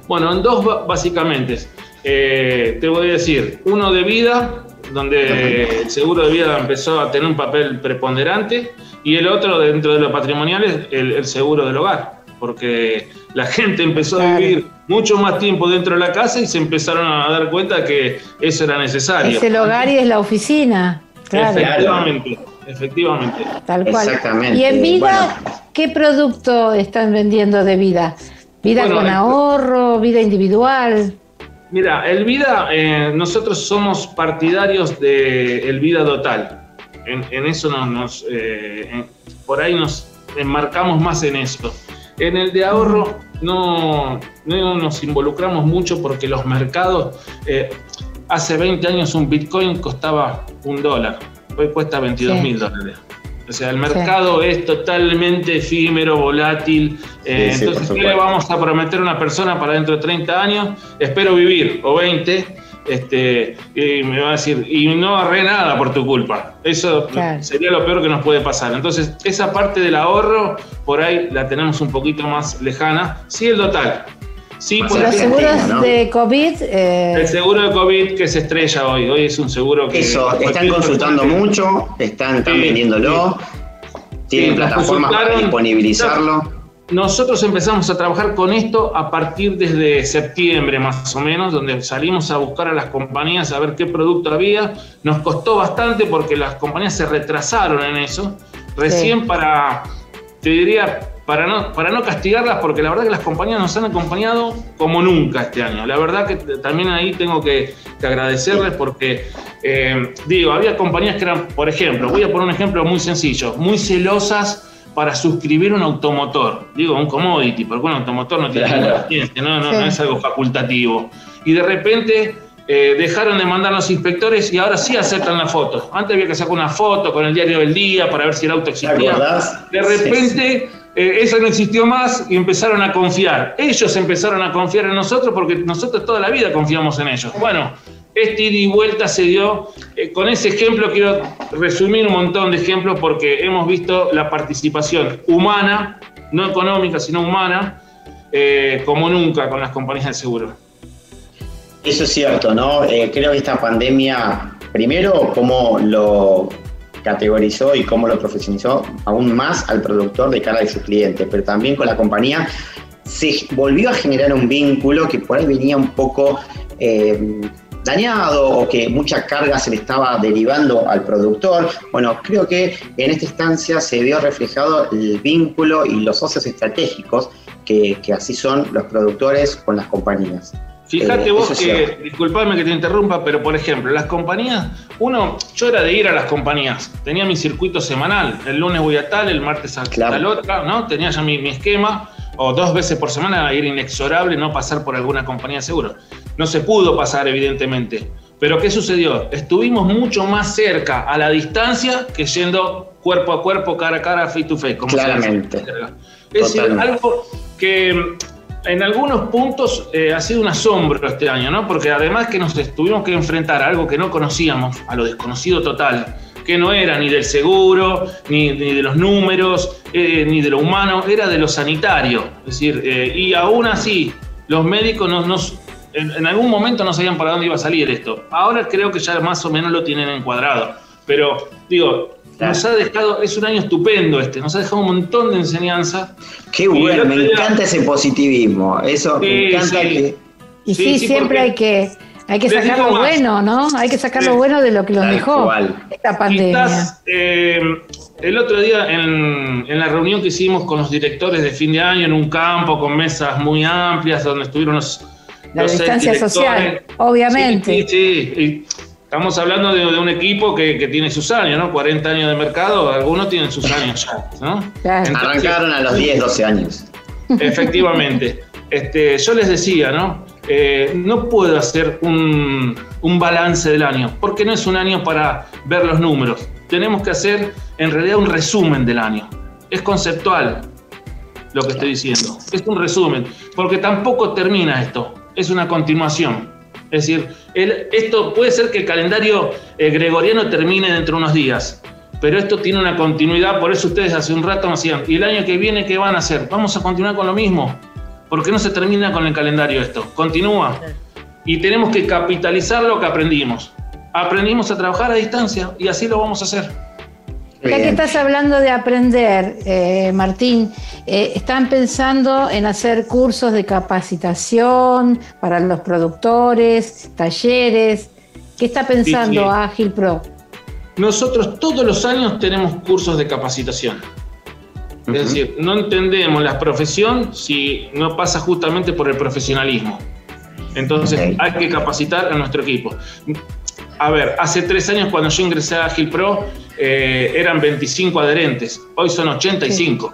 Bueno, 0.07 0.33
en 0.33 0.41
dos 0.41 0.87
básicamente. 0.87 1.59
Eh, 2.03 2.77
te 2.79 2.87
voy 2.87 3.09
a 3.09 3.13
decir, 3.13 3.61
uno 3.65 3.91
de 3.91 4.03
vida, 4.03 4.66
donde 4.93 5.81
el 5.81 5.89
seguro 5.89 6.27
de 6.27 6.31
vida 6.31 6.57
empezó 6.57 6.99
a 6.99 7.11
tener 7.11 7.27
un 7.27 7.35
papel 7.35 7.79
preponderante, 7.79 8.71
y 9.03 9.15
el 9.15 9.27
otro 9.27 9.59
dentro 9.59 9.93
de 9.93 9.99
lo 9.99 10.11
patrimonial 10.11 10.63
es 10.63 10.87
el, 10.91 11.25
seguro 11.25 11.65
del 11.65 11.77
hogar, 11.77 12.21
porque 12.39 13.07
la 13.33 13.45
gente 13.57 13.83
empezó 13.83 14.19
a 14.19 14.37
vivir 14.37 14.67
mucho 14.87 15.17
más 15.17 15.39
tiempo 15.39 15.69
dentro 15.69 15.93
de 15.93 15.99
la 15.99 16.11
casa 16.11 16.39
y 16.39 16.47
se 16.47 16.57
empezaron 16.57 17.05
a 17.05 17.29
dar 17.29 17.49
cuenta 17.49 17.83
que 17.85 18.19
eso 18.41 18.63
era 18.63 18.77
necesario. 18.77 19.37
Es 19.37 19.43
el 19.43 19.55
hogar 19.55 19.87
y 19.89 19.97
es 19.97 20.07
la 20.07 20.19
oficina. 20.19 21.01
Claro. 21.29 21.57
Efectivamente, 21.59 22.39
efectivamente. 22.65 23.45
Tal 23.65 23.85
cual. 23.85 24.07
Exactamente. 24.07 24.57
Y 24.57 24.63
en 24.63 24.81
vida, 24.81 25.37
¿qué 25.73 25.89
producto 25.89 26.73
están 26.73 27.11
vendiendo 27.11 27.63
de 27.63 27.75
vida? 27.75 28.15
Vida 28.63 28.89
con 28.89 29.07
ahorro, 29.07 29.99
vida 29.99 30.19
individual. 30.19 31.13
Mira, 31.69 32.09
el 32.09 32.23
vida, 32.23 32.69
eh, 32.71 33.11
nosotros 33.13 33.67
somos 33.67 34.07
partidarios 34.07 34.99
del 34.99 35.63
el 35.63 35.79
vida 35.79 36.05
total. 36.05 36.75
En, 37.05 37.45
eso 37.45 37.69
nos, 37.69 38.25
eh, 38.29 39.05
por 39.45 39.61
ahí 39.61 39.75
nos 39.75 40.09
enmarcamos 40.37 41.01
más 41.01 41.23
en 41.23 41.37
eso. 41.37 41.73
En 42.19 42.35
el 42.35 42.51
de 42.51 42.65
ahorro 42.65 43.19
no, 43.41 44.19
no 44.45 44.75
nos 44.75 45.03
involucramos 45.03 45.65
mucho 45.65 46.01
porque 46.01 46.27
los 46.27 46.45
mercados, 46.45 47.15
eh, 47.45 47.69
hace 48.27 48.57
20 48.57 48.87
años 48.87 49.15
un 49.15 49.29
Bitcoin 49.29 49.79
costaba 49.79 50.45
un 50.63 50.81
dólar, 50.81 51.19
hoy 51.57 51.69
cuesta 51.71 51.99
22 51.99 52.41
mil 52.41 52.59
dólares. 52.59 52.97
O 53.49 53.53
sea, 53.53 53.69
el 53.69 53.77
mercado 53.77 54.43
es 54.43 54.65
totalmente 54.65 55.57
efímero, 55.57 56.17
volátil. 56.17 56.99
Eh, 57.23 57.51
entonces, 57.53 57.89
¿qué 57.89 58.01
le 58.01 58.13
vamos 58.13 58.49
a 58.51 58.59
prometer 58.59 58.99
a 58.99 59.03
una 59.03 59.17
persona 59.17 59.57
para 59.57 59.73
dentro 59.73 59.95
de 59.95 60.01
30 60.01 60.41
años? 60.41 60.69
Espero 60.99 61.35
vivir, 61.35 61.79
o 61.83 61.95
20, 61.95 62.45
este, 62.87 63.55
y 63.73 64.03
me 64.03 64.19
va 64.19 64.29
a 64.29 64.31
decir, 64.31 64.65
y 64.67 64.93
no 64.95 65.17
agarré 65.17 65.43
nada 65.43 65.77
por 65.77 65.93
tu 65.93 66.05
culpa. 66.05 66.55
Eso 66.63 67.07
sería 67.39 67.71
lo 67.71 67.85
peor 67.85 68.01
que 68.01 68.09
nos 68.09 68.23
puede 68.23 68.41
pasar. 68.41 68.73
Entonces, 68.73 69.15
esa 69.23 69.53
parte 69.53 69.79
del 69.79 69.95
ahorro, 69.95 70.57
por 70.85 71.01
ahí 71.01 71.29
la 71.31 71.47
tenemos 71.47 71.79
un 71.79 71.91
poquito 71.91 72.23
más 72.23 72.61
lejana. 72.61 73.17
Sí, 73.27 73.47
el 73.47 73.57
total. 73.57 74.05
Sí, 74.59 74.81
por 74.83 74.99
los 74.99 75.15
seguros 75.15 75.81
de 75.81 76.09
COVID. 76.11 76.61
Eh, 76.61 77.13
el 77.21 77.27
seguro 77.27 77.61
de 77.61 77.71
COVID 77.71 78.15
que 78.15 78.27
se 78.27 78.39
estrella 78.39 78.87
hoy. 78.87 79.09
Hoy 79.09 79.25
es 79.25 79.37
un 79.39 79.49
seguro 79.49 79.87
que. 79.87 79.99
Eso, 79.99 80.39
están 80.39 80.69
consultando 80.69 81.25
mucho, 81.25 81.89
están, 81.99 82.43
vendiéndolo, 82.43 83.37
tienen 84.27 84.55
plataformas 84.55 85.11
para 85.11 85.37
disponibilizarlo. 85.37 86.57
Nosotros 86.89 87.43
empezamos 87.43 87.89
a 87.89 87.97
trabajar 87.97 88.33
con 88.33 88.53
esto 88.53 88.95
a 88.95 89.11
partir 89.11 89.57
desde 89.57 90.05
septiembre 90.05 90.79
más 90.79 91.13
o 91.17 91.19
menos, 91.19 91.51
donde 91.51 91.81
salimos 91.81 92.31
a 92.31 92.37
buscar 92.37 92.69
a 92.69 92.73
las 92.73 92.85
compañías 92.85 93.51
a 93.51 93.59
ver 93.59 93.75
qué 93.75 93.87
producto 93.87 94.33
había. 94.33 94.73
Nos 95.03 95.19
costó 95.19 95.57
bastante 95.57 96.05
porque 96.05 96.37
las 96.37 96.55
compañías 96.55 96.95
se 96.95 97.05
retrasaron 97.05 97.83
en 97.83 97.97
eso. 97.97 98.37
Recién 98.77 99.27
para, 99.27 99.83
te 100.39 100.49
diría, 100.49 101.16
para 101.27 101.45
no, 101.45 101.73
para 101.73 101.91
no 101.91 102.03
castigarlas, 102.03 102.59
porque 102.61 102.81
la 102.81 102.89
verdad 102.89 103.03
que 103.03 103.09
las 103.09 103.19
compañías 103.19 103.59
nos 103.59 103.75
han 103.75 103.83
acompañado 103.83 104.55
como 104.77 105.01
nunca 105.01 105.41
este 105.41 105.61
año. 105.61 105.85
La 105.85 105.97
verdad 105.97 106.25
que 106.25 106.37
también 106.37 106.87
ahí 106.87 107.11
tengo 107.11 107.41
que, 107.41 107.75
agradecerles 108.01 108.71
porque, 108.75 109.27
eh, 109.61 110.13
digo, 110.25 110.53
había 110.53 110.77
compañías 110.77 111.17
que 111.17 111.23
eran, 111.23 111.49
por 111.49 111.67
ejemplo, 111.67 112.07
voy 112.07 112.23
a 112.23 112.31
poner 112.31 112.47
un 112.47 112.53
ejemplo 112.53 112.85
muy 112.85 113.01
sencillo, 113.01 113.55
muy 113.57 113.77
celosas 113.77 114.71
para 114.95 115.13
suscribir 115.13 115.73
un 115.73 115.81
automotor. 115.81 116.69
Digo, 116.75 116.95
un 116.95 117.07
commodity, 117.07 117.65
porque 117.65 117.85
un 117.85 117.91
automotor 117.91 118.39
no 118.39 118.49
tiene 118.49 118.69
ninguna 118.69 119.05
no, 119.41 119.59
no, 119.59 119.71
no, 119.73 119.85
es 119.85 119.99
algo 119.99 120.21
facultativo. 120.21 121.09
Y 121.43 121.51
de 121.51 121.61
repente 121.61 122.37
eh, 122.69 122.95
dejaron 122.97 123.37
de 123.37 123.43
mandar 123.45 123.73
los 123.73 123.91
inspectores 123.91 124.53
y 124.53 124.59
ahora 124.59 124.77
sí 124.77 124.95
aceptan 124.95 125.37
la 125.37 125.47
foto. 125.47 125.89
Antes 125.91 126.13
había 126.13 126.27
que 126.27 126.35
sacar 126.35 126.53
una 126.53 126.69
foto 126.69 127.11
con 127.11 127.25
el 127.25 127.33
diario 127.33 127.59
del 127.59 127.73
día 127.73 128.09
para 128.09 128.23
ver 128.23 128.33
si 128.33 128.45
el 128.45 128.53
auto 128.53 128.69
existía. 128.69 129.13
De 129.71 129.81
repente 129.81 130.69
eh, 130.99 131.19
eso 131.21 131.37
no 131.37 131.45
existió 131.45 131.85
más 131.85 132.25
y 132.27 132.35
empezaron 132.35 132.81
a 132.81 132.91
confiar. 132.91 133.53
Ellos 133.59 133.95
empezaron 133.95 134.41
a 134.41 134.51
confiar 134.51 134.85
en 134.85 134.95
nosotros 134.95 135.31
porque 135.31 135.55
nosotros 135.55 136.03
toda 136.07 136.19
la 136.19 136.31
vida 136.31 136.51
confiamos 136.51 136.97
en 136.97 137.09
ellos. 137.09 137.31
Bueno, 137.39 137.71
este 138.15 138.41
ida 138.45 138.57
y 138.57 138.65
vuelta 138.65 139.07
se 139.07 139.21
dio. 139.21 139.67
Eh, 139.95 140.11
con 140.11 140.27
ese 140.27 140.49
ejemplo 140.49 140.91
quiero 140.91 141.21
resumir 141.51 142.07
un 142.07 142.13
montón 142.13 142.49
de 142.49 142.57
ejemplos 142.57 142.99
porque 142.99 143.45
hemos 143.45 143.67
visto 143.67 144.09
la 144.11 144.27
participación 144.27 145.21
humana, 145.27 145.99
no 146.31 146.49
económica, 146.49 146.99
sino 146.99 147.21
humana, 147.21 147.79
eh, 148.31 148.81
como 148.83 149.07
nunca 149.07 149.49
con 149.49 149.59
las 149.59 149.69
compañías 149.69 150.07
de 150.07 150.13
seguro. 150.15 150.55
Eso 151.83 152.05
es 152.05 152.11
cierto, 152.11 152.55
¿no? 152.55 152.85
Eh, 152.85 153.11
creo 153.13 153.33
que 153.33 153.37
esta 153.37 153.61
pandemia, 153.61 154.57
primero, 154.73 155.31
cómo 155.35 155.77
lo 155.79 156.49
categorizó 157.07 157.73
y 157.73 157.83
cómo 157.85 158.05
lo 158.05 158.19
profesionalizó 158.19 158.83
aún 159.05 159.33
más 159.33 159.69
al 159.69 159.81
productor 159.81 160.29
de 160.29 160.41
cara 160.41 160.59
de 160.59 160.67
sus 160.67 160.81
clientes, 160.81 161.25
pero 161.31 161.41
también 161.41 161.77
con 161.77 161.87
la 161.87 161.95
compañía 161.95 162.49
se 163.03 163.47
volvió 163.51 163.89
a 163.89 163.93
generar 163.93 164.33
un 164.33 164.49
vínculo 164.49 165.07
que 165.07 165.19
por 165.19 165.37
ahí 165.37 165.45
venía 165.45 165.77
un 165.77 165.91
poco 165.91 166.37
eh, 166.79 167.39
dañado 167.85 168.49
o 168.49 168.67
que 168.67 168.89
mucha 168.89 169.25
carga 169.25 169.57
se 169.57 169.69
le 169.69 169.77
estaba 169.77 170.17
derivando 170.17 170.89
al 170.89 171.05
productor. 171.05 171.69
Bueno, 171.93 172.19
creo 172.21 172.45
que 172.45 172.77
en 172.97 173.11
esta 173.11 173.23
instancia 173.23 173.79
se 173.79 173.99
vio 174.01 174.19
reflejado 174.19 174.91
el 174.91 175.19
vínculo 175.19 175.85
y 175.85 176.01
los 176.01 176.19
socios 176.19 176.45
estratégicos 176.45 177.29
que 177.63 178.13
así 178.13 178.33
son 178.33 178.67
los 178.73 178.83
productores 178.85 179.55
con 179.55 179.77
las 179.77 179.87
compañías. 179.87 180.53
Fíjate 180.87 181.29
eh, 181.29 181.31
vos 181.31 181.49
que, 181.49 181.99
disculpame 182.03 182.55
que 182.55 182.63
te 182.63 182.71
interrumpa, 182.71 183.23
pero 183.23 183.43
por 183.43 183.55
ejemplo, 183.55 183.91
las 183.91 184.05
compañías, 184.05 184.67
uno, 184.99 185.37
yo 185.55 185.67
era 185.67 185.81
de 185.81 185.91
ir 185.91 186.07
a 186.07 186.13
las 186.13 186.25
compañías, 186.25 186.91
tenía 187.03 187.25
mi 187.25 187.35
circuito 187.35 187.81
semanal, 187.81 188.39
el 188.45 188.57
lunes 188.57 188.81
voy 188.81 188.95
a 188.95 189.09
tal, 189.09 189.27
el 189.29 189.41
martes 189.41 189.77
a 189.77 189.83
tal 189.83 190.25
otra, 190.25 190.63
¿no? 190.63 190.87
Tenía 190.87 191.09
ya 191.09 191.21
mi, 191.21 191.47
esquema, 191.49 192.09
o 192.37 192.53
dos 192.53 192.73
veces 192.73 192.97
por 192.97 193.09
semana 193.09 193.53
ir 193.53 193.65
inexorable, 193.65 194.37
no 194.37 194.53
pasar 194.53 194.85
por 194.85 194.95
alguna 194.95 195.25
compañía 195.25 195.61
seguro. 195.61 195.95
No 196.37 196.47
se 196.47 196.61
pudo 196.61 196.95
pasar, 196.95 197.27
evidentemente. 197.27 198.09
Pero 198.39 198.59
¿qué 198.59 198.69
sucedió? 198.69 199.29
Estuvimos 199.31 199.91
mucho 199.91 200.23
más 200.25 200.55
cerca 200.55 201.01
a 201.01 201.17
la 201.17 201.29
distancia 201.29 202.05
que 202.15 202.25
yendo 202.25 202.93
cuerpo 203.01 203.33
a 203.33 203.41
cuerpo, 203.41 203.75
cara 203.75 203.97
a 203.97 204.01
cara, 204.01 204.27
face 204.27 204.43
to 204.43 204.55
face. 204.55 204.77
Como 204.77 204.93
Claramente. 204.93 205.63
Es 206.33 206.53
decir, 206.53 206.77
algo 206.79 207.25
que 207.57 208.15
en 208.67 208.83
algunos 208.83 209.29
puntos 209.29 209.89
eh, 209.93 210.13
ha 210.13 210.19
sido 210.19 210.41
un 210.41 210.47
asombro 210.47 211.07
este 211.07 211.29
año, 211.29 211.49
¿no? 211.49 211.67
Porque 211.67 211.89
además 211.89 212.27
que 212.27 212.37
nos 212.37 212.53
tuvimos 212.75 213.03
que 213.03 213.13
enfrentar 213.13 213.61
a 213.61 213.67
algo 213.67 213.87
que 213.87 213.97
no 213.97 214.11
conocíamos, 214.11 214.77
a 214.87 214.95
lo 214.95 215.05
desconocido 215.05 215.61
total, 215.61 216.15
que 216.45 216.57
no 216.57 216.71
era 216.73 216.97
ni 216.97 217.09
del 217.09 217.23
seguro, 217.23 218.05
ni, 218.29 218.57
de 218.57 218.81
los 218.81 218.95
números, 218.95 219.81
eh, 219.93 220.25
ni 220.27 220.41
de 220.41 220.49
lo 220.49 220.59
humano, 220.59 221.03
era 221.07 221.27
de 221.27 221.37
lo 221.37 221.47
sanitario. 221.47 222.23
Es 222.39 222.59
decir, 222.59 222.81
eh, 222.83 223.13
y 223.15 223.33
aún 223.33 223.65
así, 223.65 224.13
los 224.47 224.63
médicos 224.63 225.53
en, 225.93 226.27
algún 226.27 226.49
momento 226.49 226.83
no 226.83 226.93
sabían 226.93 227.17
para 227.17 227.31
dónde 227.31 227.47
iba 227.47 227.55
a 227.55 227.59
salir 227.59 227.89
esto. 227.89 228.25
Ahora 228.31 228.67
creo 228.67 228.91
que 228.91 228.99
ya 228.99 229.19
más 229.19 229.43
o 229.45 229.49
menos 229.49 229.71
lo 229.71 229.83
tienen 229.83 230.09
encuadrado. 230.09 230.75
Pero 231.05 231.49
digo, 231.69 232.16
nos 232.39 232.65
ha 232.65 232.75
dejado, 232.75 233.21
es 233.21 233.37
un 233.37 233.45
año 233.45 233.59
estupendo 233.61 234.19
este, 234.19 234.39
nos 234.39 234.55
ha 234.55 234.59
dejado 234.59 234.81
un 234.81 234.87
montón 234.87 235.31
de 235.31 235.37
enseñanza. 235.37 236.15
Qué 236.51 236.67
bueno, 236.67 237.05
me 237.05 237.15
encanta 237.15 237.63
ese 237.63 237.81
positivismo. 237.81 238.79
Eso 238.81 239.19
me 239.19 239.49
encanta 239.49 239.81
que. 239.81 240.15
Y 240.65 240.75
sí, 240.75 240.99
siempre 240.99 241.39
hay 241.39 241.55
que, 241.55 241.89
hay 242.27 242.39
que 242.39 242.49
sacar 242.49 242.79
lo 242.79 242.97
bueno, 242.97 243.41
¿no? 243.41 243.69
Hay 243.77 243.89
que 243.89 243.97
sacar 243.97 244.23
lo 244.23 244.35
bueno 244.35 244.61
de 244.61 244.71
lo 244.71 244.85
que 244.85 244.93
nos 244.93 245.09
dejó 245.09 245.49
esta 245.89 246.17
pandemia. 246.17 246.67
Eh, 247.05 247.61
el 248.21 248.37
otro 248.37 248.59
día 248.59 248.91
en, 248.91 249.65
en, 249.67 249.79
la 249.79 249.87
reunión 249.87 250.21
que 250.21 250.27
hicimos 250.27 250.65
con 250.65 250.79
los 250.79 250.89
directores 250.89 251.41
de 251.41 251.51
fin 251.51 251.71
de 251.71 251.79
año 251.79 252.05
en 252.05 252.13
un 252.13 252.29
campo 252.29 252.79
con 252.79 252.97
mesas 252.97 253.39
muy 253.39 253.63
amplias 253.63 254.23
donde 254.23 254.45
estuvieron 254.45 254.75
los. 254.75 255.05
La 255.53 255.63
distancia 255.63 256.13
social, 256.13 256.83
obviamente. 256.97 257.87
Sí, 257.87 258.33
sí. 258.35 258.65
Estamos 259.07 259.37
hablando 259.37 259.73
de, 259.73 259.85
un 259.85 260.09
equipo 260.09 260.53
que, 260.53 260.85
tiene 260.91 261.09
sus 261.09 261.31
años, 261.31 261.57
¿no? 261.57 261.71
40 261.71 262.09
años 262.09 262.29
de 262.29 262.35
mercado, 262.35 262.91
algunos 262.91 263.29
tienen 263.29 263.49
sus 263.49 263.71
años 263.71 264.05
ya, 264.05 264.29
¿no? 264.41 264.61
Arrancaron 264.83 265.71
a 265.71 265.79
los 265.79 265.95
10, 265.95 266.19
12 266.19 266.43
años. 266.43 266.83
Efectivamente. 267.39 268.43
Este, 268.69 269.17
yo 269.17 269.33
les 269.33 269.47
decía, 269.47 269.93
¿no? 269.93 270.25
Eh, 270.49 270.91
no 270.93 271.29
puedo 271.29 271.57
hacer 271.57 271.99
un, 272.01 272.75
un, 272.99 273.17
balance 273.17 273.69
del 273.69 273.83
año, 273.83 274.13
porque 274.19 274.43
no 274.43 274.51
es 274.51 274.67
un 274.67 274.75
año 274.75 275.01
para 275.05 275.47
ver 275.63 275.85
los 275.85 276.01
números. 276.01 276.45
Tenemos 276.67 277.01
que 277.01 277.11
hacer 277.11 277.53
en 277.77 277.91
realidad 277.91 278.17
un 278.17 278.25
resumen 278.25 278.85
del 278.85 278.99
año. 278.99 279.29
Es 279.69 279.83
conceptual 279.83 280.63
lo 281.53 281.61
que 281.61 281.69
estoy 281.69 281.89
diciendo. 281.91 282.37
Es 282.51 282.61
un 282.65 282.77
resumen, 282.77 283.25
porque 283.55 283.77
tampoco 283.77 284.33
termina 284.33 284.81
esto, 284.81 285.13
es 285.33 285.49
una 285.49 285.65
continuación. 285.65 286.56
Es 286.91 287.05
decir, 287.05 287.27
esto 287.53 288.33
puede 288.33 288.51
ser 288.51 288.71
que 288.71 288.79
el 288.79 288.85
calendario 288.85 289.51
eh, 289.77 289.89
gregoriano 289.89 290.49
termine 290.49 290.91
dentro 290.91 291.17
de 291.17 291.23
unos 291.23 291.33
días, 291.33 291.81
pero 292.21 292.37
esto 292.37 292.57
tiene 292.59 292.79
una 292.79 292.95
continuidad, 292.95 293.59
por 293.59 293.71
eso 293.71 293.89
ustedes 293.89 294.13
hace 294.13 294.33
un 294.33 294.43
rato 294.43 294.67
me 294.67 294.71
decían, 294.71 295.03
¿y 295.07 295.15
el 295.15 295.23
año 295.23 295.45
que 295.45 295.57
viene 295.57 295.85
qué 295.85 295.97
van 295.97 296.15
a 296.15 296.19
hacer? 296.19 296.47
¿Vamos 296.49 296.75
a 296.77 296.81
continuar 296.81 297.15
con 297.15 297.27
lo 297.27 297.33
mismo? 297.33 297.77
¿Por 298.29 298.43
qué 298.43 298.51
no 298.51 298.59
se 298.59 298.69
termina 298.69 299.11
con 299.11 299.25
el 299.27 299.33
calendario 299.33 299.81
esto? 299.81 300.05
Continúa. 300.15 300.79
Y 301.45 301.57
tenemos 301.57 301.89
que 301.89 302.05
capitalizar 302.05 302.83
lo 302.83 302.99
que 302.99 303.05
aprendimos. 303.05 303.71
Aprendimos 304.13 304.71
a 304.71 304.77
trabajar 304.77 305.11
a 305.11 305.15
distancia 305.15 305.71
y 305.77 305.87
así 305.87 306.07
lo 306.07 306.19
vamos 306.19 306.41
a 306.41 306.45
hacer. 306.45 306.86
Ya 307.63 307.77
que 307.77 307.89
estás 307.89 308.15
hablando 308.15 308.59
de 308.59 308.69
aprender, 308.69 309.57
eh, 309.65 310.11
Martín, 310.13 310.71
eh, 311.05 311.33
¿están 311.35 311.69
pensando 311.69 312.49
en 312.49 312.65
hacer 312.65 313.07
cursos 313.07 313.51
de 313.51 313.65
capacitación 313.65 315.19
para 315.41 315.59
los 315.59 315.79
productores, 315.79 317.11
talleres? 317.15 318.11
¿Qué 318.57 318.65
está 318.65 318.85
pensando 318.85 319.49
Agil 319.49 319.91
Pro? 319.91 320.21
Nosotros 320.97 321.59
todos 321.59 321.85
los 321.85 322.05
años 322.05 322.39
tenemos 322.39 322.75
cursos 322.83 323.17
de 323.17 323.27
capacitación. 323.27 324.01
Es 325.07 325.13
decir, 325.13 325.55
no 325.59 325.79
entendemos 325.79 326.43
la 326.43 326.59
profesión 326.59 327.33
si 327.33 327.89
no 327.93 328.17
pasa 328.17 328.39
justamente 328.39 328.93
por 328.93 329.07
el 329.09 329.15
profesionalismo. 329.17 329.97
Entonces 330.75 331.35
hay 331.39 331.51
que 331.53 331.69
capacitar 331.69 332.31
a 332.31 332.37
nuestro 332.37 332.61
equipo. 332.61 332.95
A 333.99 334.11
ver, 334.11 334.35
hace 334.37 334.63
tres 334.63 334.89
años 334.89 335.09
cuando 335.09 335.29
yo 335.29 335.43
ingresé 335.43 335.75
a 335.75 335.85
Agil 335.85 336.09
Pro 336.09 336.45
eh, 336.77 337.33
eran 337.35 337.59
25 337.59 338.19
adherentes, 338.19 338.81
hoy 338.95 339.09
son 339.09 339.29
85. 339.29 340.13